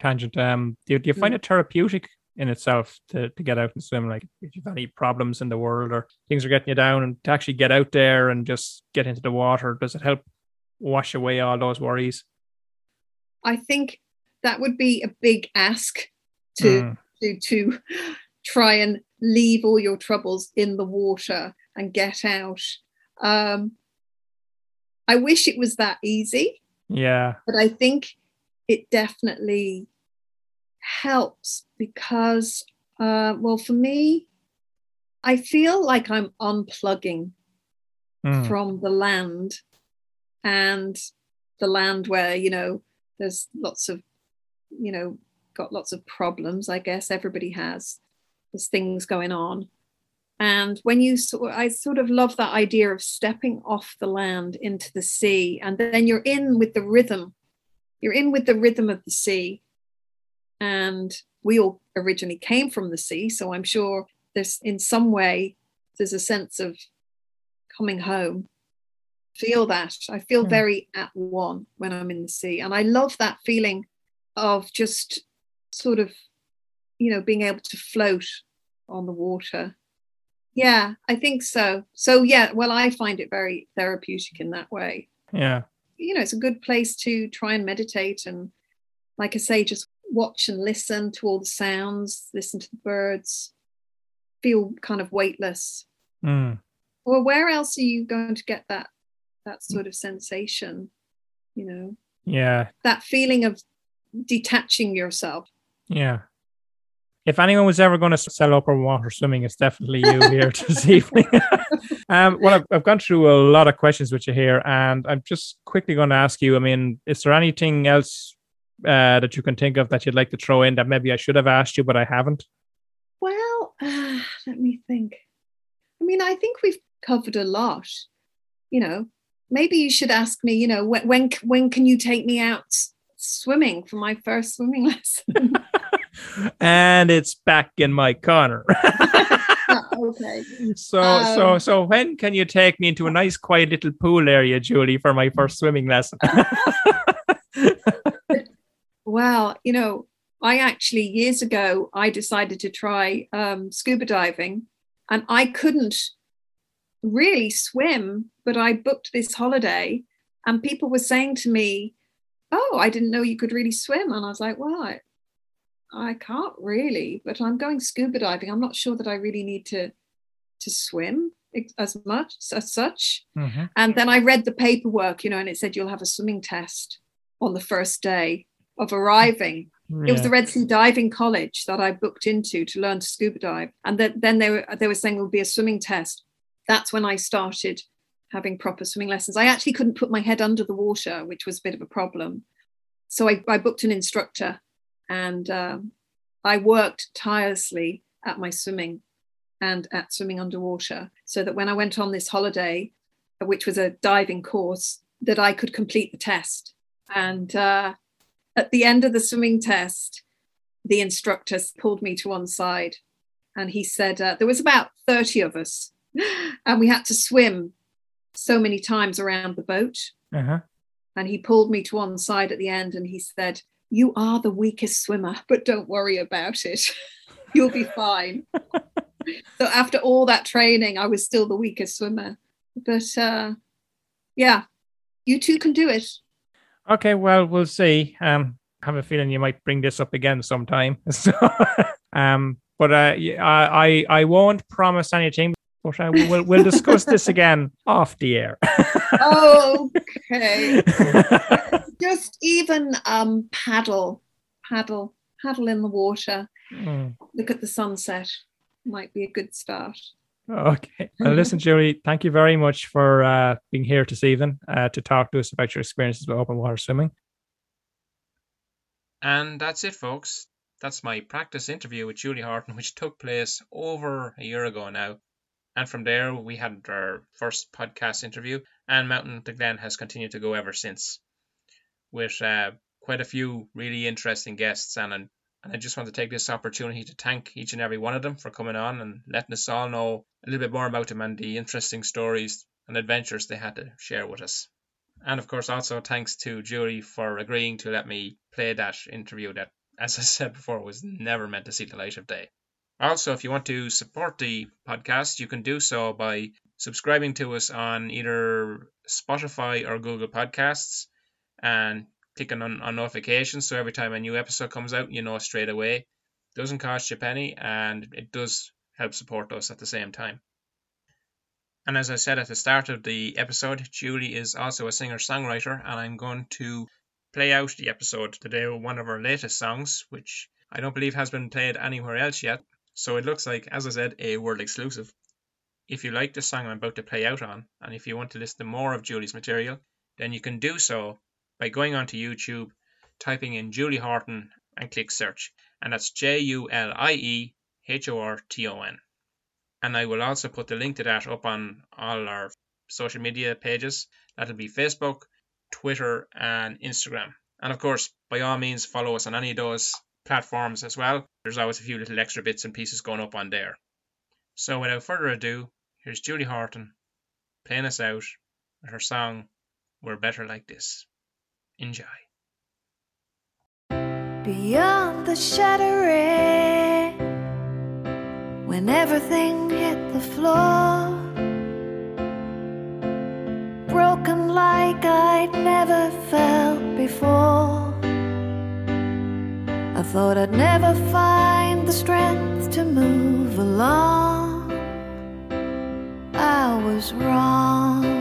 tangent, 0.00 0.36
um, 0.36 0.76
do, 0.86 0.98
do 0.98 1.08
you 1.08 1.14
find 1.14 1.32
Mm. 1.32 1.36
it 1.36 1.46
therapeutic 1.46 2.08
in 2.36 2.48
itself 2.48 2.98
to, 3.08 3.28
to 3.30 3.42
get 3.42 3.58
out 3.58 3.72
and 3.74 3.82
swim? 3.82 4.08
Like, 4.08 4.26
if 4.40 4.56
you've 4.56 4.66
any 4.66 4.86
problems 4.86 5.40
in 5.40 5.48
the 5.48 5.58
world 5.58 5.92
or 5.92 6.08
things 6.28 6.44
are 6.44 6.48
getting 6.48 6.68
you 6.68 6.74
down, 6.74 7.02
and 7.02 7.22
to 7.24 7.30
actually 7.30 7.54
get 7.54 7.72
out 7.72 7.92
there 7.92 8.30
and 8.30 8.46
just 8.46 8.82
get 8.94 9.06
into 9.06 9.20
the 9.20 9.32
water, 9.32 9.76
does 9.80 9.94
it 9.94 10.02
help 10.02 10.20
wash 10.80 11.14
away 11.14 11.40
all 11.40 11.58
those 11.58 11.80
worries? 11.80 12.24
I 13.44 13.56
think 13.56 14.00
that 14.42 14.60
would 14.60 14.76
be 14.76 15.02
a 15.02 15.14
big 15.20 15.48
ask 15.54 16.08
to 16.58 16.82
Mm, 16.82 16.96
to 17.22 17.38
to 17.40 17.78
try 18.44 18.74
and 18.74 19.00
leave 19.20 19.64
all 19.64 19.78
your 19.78 19.96
troubles 19.96 20.50
in 20.56 20.76
the 20.76 20.84
water 20.84 21.54
and 21.76 21.94
get 21.94 22.24
out. 22.24 22.60
Um, 23.20 23.72
I 25.06 25.16
wish 25.16 25.46
it 25.46 25.58
was 25.58 25.76
that 25.76 25.98
easy, 26.02 26.60
yeah, 26.88 27.34
but 27.46 27.56
I 27.56 27.68
think 27.68 28.10
it 28.68 28.90
definitely 28.90 29.86
helps 30.82 31.66
because, 31.78 32.64
uh, 33.00 33.34
well, 33.38 33.58
for 33.58 33.72
me, 33.72 34.26
I 35.24 35.36
feel 35.36 35.84
like 35.84 36.10
I'm 36.10 36.32
unplugging 36.40 37.32
Mm, 38.24 38.46
from 38.46 38.80
the 38.80 38.88
land 38.88 39.54
and 40.44 40.96
the 41.58 41.66
land 41.66 42.06
where 42.06 42.36
you 42.36 42.50
know 42.50 42.82
there's 43.18 43.48
lots 43.56 43.88
of 43.88 44.00
you 44.70 44.92
know 44.92 45.18
got 45.54 45.72
lots 45.72 45.92
of 45.92 46.06
problems 46.06 46.68
i 46.68 46.78
guess. 46.78 47.10
Everybody 47.10 47.50
has 47.50 47.98
there's 48.52 48.68
things 48.68 49.06
going 49.06 49.32
on. 49.32 49.68
And 50.38 50.78
when 50.84 51.00
you 51.00 51.16
sort 51.16 51.52
i 51.52 51.66
sort 51.66 51.98
of 51.98 52.10
love 52.10 52.36
that 52.36 52.52
idea 52.52 52.92
of 52.92 53.02
stepping 53.02 53.60
off 53.64 53.96
the 53.98 54.06
land 54.06 54.56
into 54.60 54.92
the 54.92 55.02
sea 55.02 55.60
and 55.60 55.78
then 55.78 56.06
you're 56.06 56.20
in 56.20 56.60
with 56.60 56.74
the 56.74 56.82
rhythm. 56.82 57.34
You're 58.00 58.12
in 58.12 58.30
with 58.30 58.46
the 58.46 58.58
rhythm 58.58 58.88
of 58.88 59.02
the 59.04 59.10
sea 59.10 59.62
and 60.62 61.10
we 61.42 61.58
all 61.58 61.80
originally 61.96 62.38
came 62.38 62.70
from 62.70 62.90
the 62.90 62.96
sea 62.98 63.28
so 63.28 63.52
i'm 63.52 63.64
sure 63.64 64.06
there's 64.34 64.58
in 64.62 64.78
some 64.78 65.10
way 65.10 65.56
there's 65.98 66.12
a 66.14 66.18
sense 66.18 66.58
of 66.58 66.76
coming 67.76 68.00
home. 68.00 68.48
Feel 69.34 69.66
that. 69.66 69.94
I 70.10 70.18
feel 70.20 70.42
Hmm. 70.44 70.50
very 70.50 70.88
at 70.94 71.10
one 71.14 71.66
when 71.76 71.92
i'm 71.92 72.10
in 72.10 72.22
the 72.22 72.28
sea. 72.28 72.60
And 72.60 72.74
i 72.74 72.82
love 72.82 73.16
that 73.18 73.38
feeling 73.44 73.86
of 74.36 74.72
just 74.72 75.08
sort 75.70 75.98
of 75.98 76.12
you 76.98 77.10
know 77.10 77.20
being 77.20 77.42
able 77.42 77.60
to 77.60 77.76
float 77.76 78.26
on 78.88 79.06
the 79.06 79.12
water. 79.12 79.76
Yeah 80.54 80.94
i 81.08 81.14
think 81.16 81.42
so. 81.42 81.84
So 81.94 82.22
yeah 82.22 82.52
well 82.52 82.70
i 82.70 82.90
find 82.90 83.20
it 83.20 83.30
very 83.30 83.68
therapeutic 83.76 84.40
in 84.40 84.50
that 84.50 84.70
way. 84.70 85.08
Yeah, 85.32 85.62
you 85.96 86.14
know 86.14 86.20
it's 86.20 86.34
a 86.38 86.44
good 86.46 86.60
place 86.62 86.94
to 87.04 87.28
try 87.28 87.54
and 87.54 87.64
meditate 87.64 88.26
and 88.26 88.50
like 89.18 89.34
i 89.34 89.38
say 89.38 89.64
just 89.64 89.88
watch 90.12 90.48
and 90.48 90.58
listen 90.60 91.10
to 91.10 91.26
all 91.26 91.38
the 91.38 91.46
sounds 91.46 92.28
listen 92.34 92.60
to 92.60 92.68
the 92.70 92.78
birds 92.84 93.52
feel 94.42 94.72
kind 94.80 95.00
of 95.00 95.10
weightless 95.12 95.86
mm, 96.24 96.58
well 97.04 97.24
where 97.24 97.48
else 97.48 97.78
are 97.78 97.82
you 97.82 98.04
going 98.04 98.34
to 98.34 98.44
get 98.44 98.64
that 98.68 98.88
that 99.44 99.62
sort 99.62 99.86
of 99.86 99.94
sensation 99.94 100.90
you 101.54 101.64
know 101.64 101.96
yeah, 102.24 102.68
that 102.84 103.02
feeling 103.02 103.44
of 103.44 103.60
detaching 104.26 104.94
yourself 104.94 105.48
yeah. 105.92 106.20
If 107.24 107.38
anyone 107.38 107.66
was 107.66 107.78
ever 107.78 107.98
going 107.98 108.10
to 108.10 108.18
sell 108.18 108.52
open 108.52 108.82
water 108.82 109.08
swimming, 109.08 109.44
it's 109.44 109.54
definitely 109.54 110.00
you 110.00 110.20
here 110.30 110.50
this 110.50 110.86
evening. 110.88 111.26
um, 112.08 112.38
well, 112.40 112.54
I've, 112.54 112.64
I've 112.70 112.82
gone 112.82 112.98
through 112.98 113.30
a 113.30 113.38
lot 113.50 113.68
of 113.68 113.76
questions 113.76 114.10
with 114.10 114.26
you 114.26 114.32
here, 114.32 114.60
and 114.64 115.06
I'm 115.06 115.22
just 115.24 115.58
quickly 115.64 115.94
going 115.94 116.08
to 116.08 116.16
ask 116.16 116.42
you. 116.42 116.56
I 116.56 116.58
mean, 116.58 117.00
is 117.06 117.22
there 117.22 117.32
anything 117.32 117.86
else 117.86 118.34
uh, 118.86 119.20
that 119.20 119.36
you 119.36 119.42
can 119.42 119.56
think 119.56 119.76
of 119.76 119.88
that 119.88 120.04
you'd 120.06 120.14
like 120.14 120.30
to 120.30 120.36
throw 120.36 120.62
in 120.62 120.74
that 120.76 120.88
maybe 120.88 121.12
I 121.12 121.16
should 121.16 121.36
have 121.36 121.46
asked 121.46 121.76
you, 121.76 121.84
but 121.84 121.96
I 121.96 122.04
haven't? 122.04 122.44
well 123.22 123.74
uh, 123.80 124.18
let 124.46 124.58
me 124.58 124.80
think 124.86 125.14
i 126.00 126.04
mean 126.04 126.20
i 126.20 126.34
think 126.34 126.58
we've 126.62 126.78
covered 127.00 127.36
a 127.36 127.44
lot 127.44 127.88
you 128.70 128.80
know 128.80 129.06
maybe 129.50 129.76
you 129.76 129.88
should 129.88 130.10
ask 130.10 130.44
me 130.44 130.52
you 130.52 130.66
know 130.66 130.84
when 130.84 131.06
when, 131.06 131.30
when 131.42 131.70
can 131.70 131.86
you 131.86 131.96
take 131.96 132.26
me 132.26 132.38
out 132.38 132.64
swimming 133.16 133.84
for 133.84 133.96
my 133.96 134.14
first 134.16 134.56
swimming 134.56 134.84
lesson 134.92 135.54
and 136.60 137.10
it's 137.10 137.34
back 137.34 137.70
in 137.78 137.92
my 137.92 138.12
corner. 138.12 138.64
okay 139.96 140.42
so, 140.74 141.00
so, 141.34 141.52
Um, 141.52 141.60
so 141.60 141.84
when 141.84 142.16
can 142.16 142.34
you 142.34 142.44
take 142.44 142.78
me 142.80 142.88
into 142.88 143.06
a 143.06 143.10
nice, 143.10 143.36
quiet 143.36 143.70
little 143.70 143.92
pool 143.92 144.28
area, 144.28 144.60
Julie, 144.60 144.98
for 144.98 145.14
my 145.14 145.30
first 145.30 145.58
swimming 145.58 145.86
lesson? 145.86 146.18
Well, 149.12 149.58
you 149.62 149.74
know, 149.74 150.06
I 150.42 150.56
actually 150.56 151.02
years 151.02 151.42
ago 151.42 151.90
I 151.92 152.08
decided 152.08 152.60
to 152.60 152.70
try 152.70 153.28
um, 153.30 153.70
scuba 153.70 154.06
diving, 154.06 154.68
and 155.10 155.24
I 155.28 155.44
couldn't 155.44 155.96
really 157.02 157.50
swim, 157.50 158.30
but 158.46 158.56
I 158.56 158.72
booked 158.72 159.10
this 159.12 159.34
holiday, 159.34 160.04
and 160.46 160.62
people 160.62 160.88
were 160.88 161.10
saying 161.12 161.34
to 161.42 161.50
me, 161.50 161.92
"Oh, 162.50 162.78
I 162.80 162.88
didn't 162.88 163.10
know 163.10 163.20
you 163.20 163.36
could 163.36 163.52
really 163.52 163.70
swim," 163.70 164.10
and 164.12 164.24
I 164.24 164.28
was 164.28 164.40
like, 164.40 164.56
"Well, 164.56 164.82
I, 164.82 165.00
I 165.92 166.14
can't 166.14 166.54
really, 166.56 167.20
but 167.22 167.38
I'm 167.42 167.58
going 167.58 167.80
scuba 167.80 168.18
diving. 168.18 168.50
I'm 168.50 168.60
not 168.66 168.74
sure 168.74 168.96
that 168.96 169.06
I 169.06 169.16
really 169.16 169.42
need 169.42 169.66
to 169.66 169.90
to 170.60 170.70
swim 170.70 171.32
as 171.76 171.98
much 172.06 172.36
as 172.50 172.72
such." 172.72 173.26
Mhm. 173.36 173.68
And 173.76 173.94
then 173.94 174.08
I 174.08 174.20
read 174.20 174.46
the 174.46 174.52
paperwork, 174.52 175.22
you 175.22 175.28
know, 175.28 175.38
and 175.38 175.50
it 175.50 175.58
said 175.58 175.76
you'll 175.76 175.96
have 175.96 176.00
a 176.00 176.14
swimming 176.14 176.40
test 176.40 176.98
on 177.42 177.52
the 177.52 177.60
first 177.74 178.02
day 178.02 178.46
of 178.82 178.92
arriving. 178.92 179.70
It 180.06 180.12
was 180.12 180.22
the 180.22 180.30
Red 180.30 180.48
Sea 180.48 180.64
Diving 180.64 181.10
College 181.10 181.66
that 181.66 181.78
I 181.78 181.92
booked 181.92 182.26
into 182.26 182.64
to 182.64 182.80
learn 182.80 183.00
to 183.00 183.06
scuba 183.06 183.38
dive. 183.38 183.70
And 183.84 183.98
then, 183.98 184.14
then 184.16 184.38
they 184.38 184.48
were 184.48 184.66
they 184.78 184.86
were 184.86 184.94
saying 184.94 185.16
there 185.16 185.24
would 185.24 185.30
be 185.30 185.40
a 185.40 185.44
swimming 185.44 185.80
test. 185.80 186.24
That's 186.66 186.94
when 186.94 187.04
I 187.04 187.16
started 187.16 187.82
having 188.30 188.56
proper 188.56 188.86
swimming 188.86 189.10
lessons. 189.10 189.36
I 189.36 189.44
actually 189.44 189.74
couldn't 189.74 189.98
put 189.98 190.10
my 190.10 190.20
head 190.20 190.40
under 190.40 190.64
the 190.64 190.74
water, 190.74 191.26
which 191.26 191.44
was 191.44 191.58
a 191.58 191.62
bit 191.62 191.74
of 191.74 191.82
a 191.82 191.86
problem. 191.86 192.44
so 193.08 193.28
I, 193.28 193.44
I 193.46 193.58
booked 193.58 193.84
an 193.84 193.92
instructor 193.92 194.60
and 195.10 195.50
um, 195.50 195.92
I 196.42 196.56
worked 196.56 197.14
tirelessly 197.14 198.02
at 198.24 198.38
my 198.38 198.48
swimming 198.48 199.02
and 199.60 199.86
at 199.92 200.12
swimming 200.14 200.40
underwater 200.40 201.10
so 201.26 201.44
that 201.44 201.54
when 201.54 201.68
I 201.68 201.74
went 201.74 201.98
on 201.98 202.12
this 202.12 202.28
holiday, 202.28 202.92
which 203.40 203.66
was 203.66 203.76
a 203.76 203.90
diving 203.90 204.42
course, 204.42 205.02
that 205.20 205.38
I 205.38 205.52
could 205.52 205.74
complete 205.74 206.12
the 206.12 206.18
test. 206.18 206.74
And 207.14 207.54
uh, 207.54 207.94
at 208.56 208.70
the 208.70 208.84
end 208.84 209.04
of 209.04 209.12
the 209.12 209.20
swimming 209.20 209.60
test, 209.60 210.22
the 210.84 211.00
instructor 211.00 211.58
pulled 211.78 212.02
me 212.02 212.14
to 212.16 212.28
one 212.28 212.46
side 212.46 212.96
and 213.56 213.70
he 213.70 213.84
said, 213.84 214.20
uh, 214.20 214.36
There 214.38 214.46
was 214.46 214.60
about 214.60 214.90
30 215.06 215.40
of 215.40 215.56
us, 215.56 215.92
and 216.66 216.80
we 216.80 216.88
had 216.88 217.04
to 217.06 217.14
swim 217.14 217.72
so 218.34 218.58
many 218.58 218.78
times 218.78 219.18
around 219.18 219.56
the 219.56 219.62
boat. 219.62 219.98
Uh-huh. 220.34 220.60
And 221.14 221.28
he 221.28 221.38
pulled 221.38 221.70
me 221.70 221.82
to 221.84 221.96
one 221.96 222.16
side 222.16 222.52
at 222.52 222.58
the 222.58 222.68
end 222.68 222.94
and 222.94 223.06
he 223.06 223.18
said, 223.18 223.62
You 223.90 224.12
are 224.16 224.40
the 224.40 224.50
weakest 224.50 225.02
swimmer, 225.02 225.36
but 225.48 225.64
don't 225.64 225.88
worry 225.88 226.16
about 226.16 226.64
it. 226.64 226.80
You'll 227.54 227.70
be 227.70 227.84
fine. 227.84 228.46
so 229.58 229.66
after 229.66 229.98
all 229.98 230.24
that 230.26 230.46
training, 230.46 230.96
I 230.96 231.06
was 231.06 231.24
still 231.24 231.46
the 231.46 231.56
weakest 231.56 231.98
swimmer. 231.98 232.38
But 232.74 233.18
uh, 233.18 233.52
yeah, 234.36 234.62
you 235.26 235.38
two 235.38 235.58
can 235.58 235.74
do 235.74 235.90
it. 235.90 236.08
Okay, 236.90 237.14
well, 237.14 237.46
we'll 237.46 237.66
see. 237.66 238.16
Um, 238.20 238.58
I 238.82 238.86
have 238.86 238.96
a 238.96 239.02
feeling 239.02 239.30
you 239.30 239.38
might 239.38 239.62
bring 239.64 239.80
this 239.80 240.00
up 240.00 240.14
again 240.14 240.42
sometime. 240.42 240.98
So, 241.12 241.32
um, 242.12 242.58
but 242.78 242.92
uh, 242.92 243.14
I 243.40 244.04
I 244.10 244.20
I 244.20 244.24
won't 244.24 244.66
promise 244.68 245.12
anything. 245.12 245.54
But 245.84 245.98
uh, 245.98 246.10
we'll 246.12 246.44
we'll 246.44 246.62
discuss 246.64 247.04
this 247.04 247.28
again 247.28 247.70
off 247.86 248.16
the 248.18 248.36
air. 248.36 248.58
okay. 250.30 250.82
Just 252.00 252.38
even 252.42 252.94
um, 253.06 253.48
paddle, 253.52 254.22
paddle, 254.68 255.14
paddle 255.40 255.68
in 255.68 255.82
the 255.82 255.88
water. 255.88 256.48
Mm. 256.72 257.16
Look 257.34 257.50
at 257.50 257.60
the 257.60 257.66
sunset. 257.66 258.28
Might 258.84 259.12
be 259.12 259.24
a 259.24 259.30
good 259.30 259.54
start. 259.54 259.98
Okay. 260.50 261.10
Well, 261.20 261.34
listen, 261.34 261.58
Julie, 261.58 262.00
thank 262.04 262.24
you 262.24 262.30
very 262.30 262.56
much 262.56 262.86
for 262.86 263.22
uh, 263.22 263.56
being 263.70 263.84
here 263.84 264.04
this 264.04 264.24
evening 264.24 264.58
uh, 264.66 264.88
to 264.90 265.00
talk 265.00 265.30
to 265.32 265.38
us 265.38 265.52
about 265.52 265.74
your 265.74 265.80
experiences 265.80 266.26
with 266.26 266.36
open 266.36 266.56
water 266.56 266.76
swimming. 266.76 267.12
And 269.22 269.60
that's 269.60 269.84
it, 269.84 269.94
folks. 269.94 270.48
That's 270.80 271.04
my 271.04 271.20
practice 271.20 271.68
interview 271.68 272.06
with 272.06 272.16
Julie 272.16 272.42
Horton, 272.42 272.74
which 272.76 272.96
took 272.96 273.20
place 273.20 273.62
over 273.70 274.34
a 274.36 274.44
year 274.44 274.64
ago 274.64 274.90
now. 274.90 275.18
And 275.76 275.88
from 275.88 276.04
there, 276.04 276.34
we 276.34 276.56
had 276.56 276.82
our 276.88 277.24
first 277.34 277.72
podcast 277.72 278.24
interview, 278.24 278.60
and 278.88 279.08
Mountain 279.08 279.42
to 279.42 279.52
Glen 279.52 279.78
has 279.78 279.96
continued 279.96 280.32
to 280.32 280.40
go 280.40 280.52
ever 280.52 280.74
since, 280.74 281.18
with 282.10 282.42
uh, 282.42 282.72
quite 283.00 283.22
a 283.22 283.24
few 283.24 283.68
really 283.74 284.06
interesting 284.06 284.56
guests. 284.56 284.98
And, 284.98 285.30
and 285.64 285.72
I 285.72 285.76
just 285.76 285.96
want 285.96 286.08
to 286.08 286.12
take 286.12 286.30
this 286.30 286.50
opportunity 286.50 287.04
to 287.04 287.14
thank 287.14 287.56
each 287.56 287.72
and 287.72 287.82
every 287.82 287.98
one 287.98 288.14
of 288.14 288.22
them 288.22 288.36
for 288.36 288.50
coming 288.50 288.76
on 288.76 289.00
and 289.00 289.20
letting 289.28 289.52
us 289.52 289.68
all 289.68 289.88
know 289.88 290.24
a 290.46 290.50
little 290.50 290.64
bit 290.64 290.72
more 290.72 290.86
about 290.86 291.08
them 291.08 291.20
and 291.20 291.38
the 291.38 291.56
interesting 291.56 292.02
stories 292.02 292.66
and 292.88 292.96
adventures 292.96 293.46
they 293.46 293.56
had 293.56 293.76
to 293.76 293.92
share 293.98 294.26
with 294.26 294.42
us. 294.42 294.68
And 295.24 295.38
of 295.38 295.46
course, 295.46 295.68
also 295.68 296.00
thanks 296.00 296.36
to 296.38 296.62
Julie 296.62 297.00
for 297.00 297.38
agreeing 297.38 297.78
to 297.78 297.90
let 297.90 298.08
me 298.08 298.38
play 298.52 298.72
that 298.72 298.96
interview 299.10 299.52
that, 299.52 299.70
as 299.98 300.18
I 300.18 300.22
said 300.22 300.54
before, 300.54 300.82
was 300.82 301.04
never 301.04 301.46
meant 301.46 301.66
to 301.66 301.72
see 301.72 301.84
the 301.84 301.96
light 301.96 302.16
of 302.16 302.26
day. 302.26 302.50
Also, 302.98 303.32
if 303.32 303.44
you 303.44 303.50
want 303.50 303.66
to 303.66 303.90
support 303.90 304.38
the 304.38 304.66
podcast, 304.88 305.38
you 305.38 305.46
can 305.46 305.62
do 305.62 305.80
so 305.80 306.12
by 306.12 306.50
subscribing 306.76 307.34
to 307.34 307.54
us 307.54 307.70
on 307.70 308.10
either 308.10 308.88
Spotify 309.08 309.88
or 309.88 309.98
Google 309.98 310.28
Podcasts 310.28 311.06
and 311.62 312.06
clicking 312.36 312.62
on, 312.62 312.80
on 312.80 312.96
notifications 312.96 313.66
so 313.66 313.78
every 313.78 313.92
time 313.92 314.12
a 314.12 314.20
new 314.20 314.36
episode 314.36 314.70
comes 314.70 314.94
out, 314.94 315.12
you 315.12 315.22
know 315.22 315.38
straight 315.38 315.68
away. 315.68 315.96
It 315.96 316.06
doesn't 316.54 316.78
cost 316.78 317.10
you 317.10 317.16
a 317.16 317.20
penny 317.20 317.54
and 317.56 318.08
it 318.12 318.32
does 318.32 318.72
help 318.96 319.14
support 319.14 319.52
us 319.52 319.70
at 319.70 319.78
the 319.78 319.86
same 319.86 320.12
time. 320.12 320.40
And 321.86 321.98
as 321.98 322.10
I 322.10 322.16
said 322.16 322.38
at 322.38 322.46
the 322.46 322.54
start 322.54 322.88
of 322.90 323.02
the 323.02 323.36
episode, 323.36 323.88
Julie 323.90 324.36
is 324.36 324.54
also 324.54 324.86
a 324.86 324.92
singer 324.92 325.18
songwriter, 325.18 325.80
and 325.84 325.98
I'm 325.98 326.16
going 326.16 326.46
to 326.50 326.86
play 327.32 327.52
out 327.52 327.74
the 327.76 327.88
episode 327.88 328.34
today 328.34 328.66
with 328.68 328.82
one 328.82 329.00
of 329.00 329.06
her 329.06 329.20
latest 329.20 329.58
songs, 329.58 330.06
which 330.08 330.48
I 330.70 330.80
don't 330.80 330.94
believe 330.94 331.14
has 331.14 331.30
been 331.30 331.50
played 331.50 331.76
anywhere 331.76 332.18
else 332.18 332.42
yet. 332.42 332.62
So 332.94 333.16
it 333.16 333.24
looks 333.24 333.46
like, 333.46 333.66
as 333.66 333.86
I 333.86 333.90
said, 333.90 334.14
a 334.20 334.36
world 334.36 334.60
exclusive. 334.60 335.12
If 335.88 336.04
you 336.04 336.12
like 336.12 336.34
the 336.34 336.42
song 336.42 336.66
I'm 336.66 336.76
about 336.76 336.94
to 336.96 337.02
play 337.02 337.26
out 337.26 337.42
on, 337.42 337.66
and 337.80 337.92
if 337.92 338.06
you 338.06 338.16
want 338.16 338.30
to 338.32 338.38
listen 338.38 338.58
to 338.58 338.64
more 338.64 338.94
of 338.94 339.02
Julie's 339.02 339.34
material, 339.34 339.80
then 340.18 340.32
you 340.32 340.40
can 340.40 340.60
do 340.60 340.78
so 340.78 341.18
by 341.62 341.68
going 341.68 341.94
onto 341.94 342.16
YouTube, 342.16 342.72
typing 343.20 343.54
in 343.54 343.70
Julie 343.70 343.96
Horton, 343.96 344.50
and 344.76 344.90
click 344.90 345.12
search. 345.12 345.52
And 345.80 345.92
that's 345.92 346.10
J 346.10 346.40
U 346.40 346.68
L 346.68 346.92
I 346.92 347.12
E 347.12 347.54
H 347.86 348.08
O 348.08 348.18
R 348.18 348.40
T 348.48 348.66
O 348.66 348.82
N. 348.82 348.98
And 349.80 349.96
I 349.96 350.06
will 350.06 350.22
also 350.22 350.48
put 350.48 350.66
the 350.66 350.74
link 350.74 350.96
to 350.96 351.04
that 351.04 351.28
up 351.28 351.46
on 351.46 351.84
all 351.96 352.28
our 352.28 352.50
social 352.88 353.22
media 353.22 353.54
pages. 353.54 354.08
That'll 354.36 354.56
be 354.56 354.68
Facebook, 354.68 355.22
Twitter, 355.70 356.26
and 356.34 356.80
Instagram. 356.80 357.32
And 357.60 357.72
of 357.72 357.78
course, 357.78 358.10
by 358.28 358.40
all 358.40 358.58
means, 358.58 358.84
follow 358.84 359.14
us 359.14 359.28
on 359.28 359.36
any 359.36 359.52
of 359.52 359.56
those 359.56 359.94
platforms 360.24 360.82
as 360.82 360.96
well. 360.96 361.28
There's 361.44 361.58
always 361.58 361.78
a 361.78 361.84
few 361.84 361.96
little 361.96 362.18
extra 362.18 362.42
bits 362.42 362.64
and 362.64 362.74
pieces 362.74 363.02
going 363.02 363.20
up 363.20 363.36
on 363.36 363.50
there. 363.50 363.78
So 364.56 364.80
without 364.80 365.04
further 365.04 365.28
ado, 365.28 365.70
here's 365.98 366.18
Julie 366.18 366.42
Horton 366.42 366.92
playing 367.64 367.84
us 367.84 368.00
out 368.00 368.24
with 368.82 368.90
her 368.90 368.98
song 368.98 369.48
We're 370.02 370.16
Better 370.16 370.44
Like 370.44 370.66
This. 370.66 371.06
Enjoy. 371.78 372.04
Beyond 374.44 375.26
the 375.26 375.36
shattering, 375.36 377.18
when 378.66 378.88
everything 378.88 379.70
hit 379.70 380.12
the 380.12 380.20
floor, 380.20 381.08
broken 383.88 384.48
like 384.48 385.04
I'd 385.04 385.52
never 385.52 386.10
felt 386.30 386.96
before. 386.96 387.94
I 389.94 390.02
thought 390.02 390.36
I'd 390.36 390.52
never 390.52 390.94
find 391.10 391.86
the 391.86 391.92
strength 391.92 392.70
to 392.72 392.84
move 392.84 393.58
along. 393.58 394.72
I 396.34 396.74
was 396.84 397.12
wrong. 397.12 398.11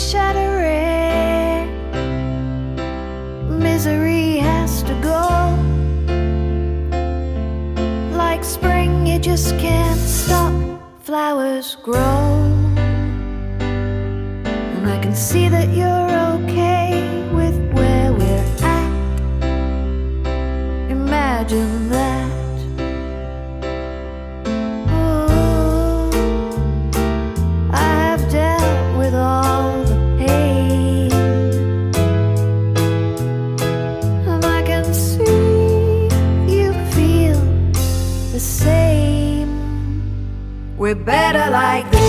Shattering, 0.00 1.68
misery 3.58 4.38
has 4.38 4.82
to 4.82 4.94
go. 5.02 5.26
Like 8.16 8.42
spring, 8.42 9.06
you 9.06 9.18
just 9.18 9.58
can't 9.58 10.00
stop. 10.00 10.54
Flowers 11.02 11.76
grow. 11.82 12.46
And 13.60 14.88
I 14.88 14.98
can 15.02 15.14
see 15.14 15.48
that 15.48 15.68
you're 15.68 15.99
better 41.04 41.50
like 41.50 41.90
this. 41.90 41.99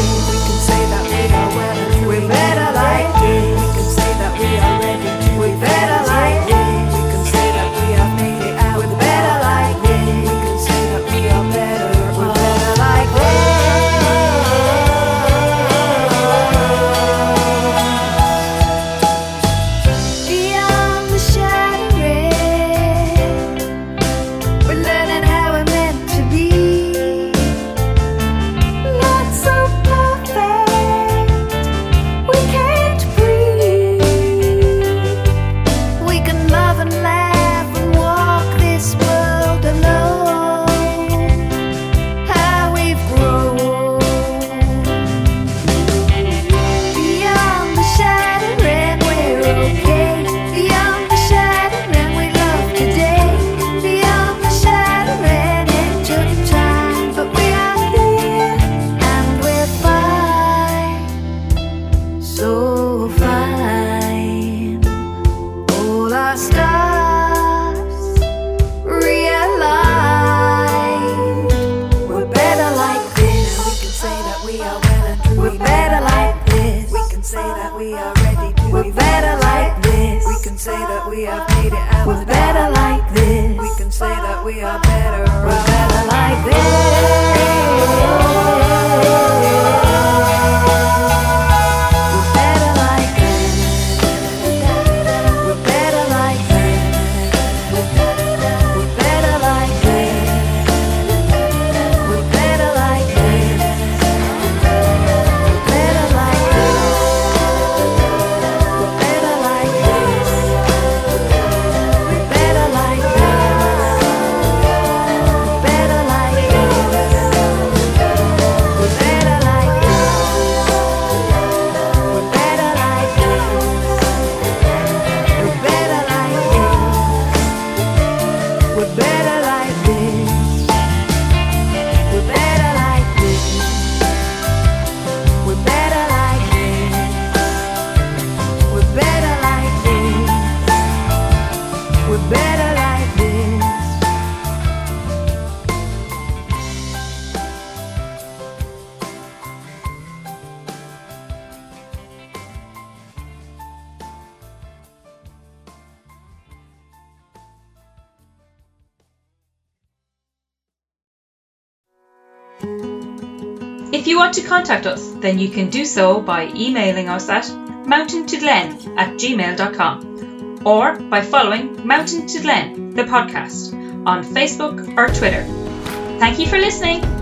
contact 164.52 164.86
us, 164.86 165.12
then 165.22 165.40
you 165.40 165.48
can 165.48 165.70
do 165.70 165.86
so 165.86 166.20
by 166.20 166.52
emailing 166.54 167.08
us 167.08 167.30
at 167.30 167.46
mountaintoglen 167.94 168.98
at 168.98 169.16
gmail.com 169.16 170.60
or 170.66 171.00
by 171.14 171.22
following 171.22 171.88
Mountain 171.88 172.28
to 172.28 172.42
Glen, 172.42 172.94
the 172.94 173.04
podcast, 173.04 173.72
on 174.06 174.26
Facebook 174.26 174.98
or 174.98 175.08
Twitter. 175.08 175.46
Thank 176.20 176.38
you 176.38 176.48
for 176.48 176.58
listening. 176.58 177.21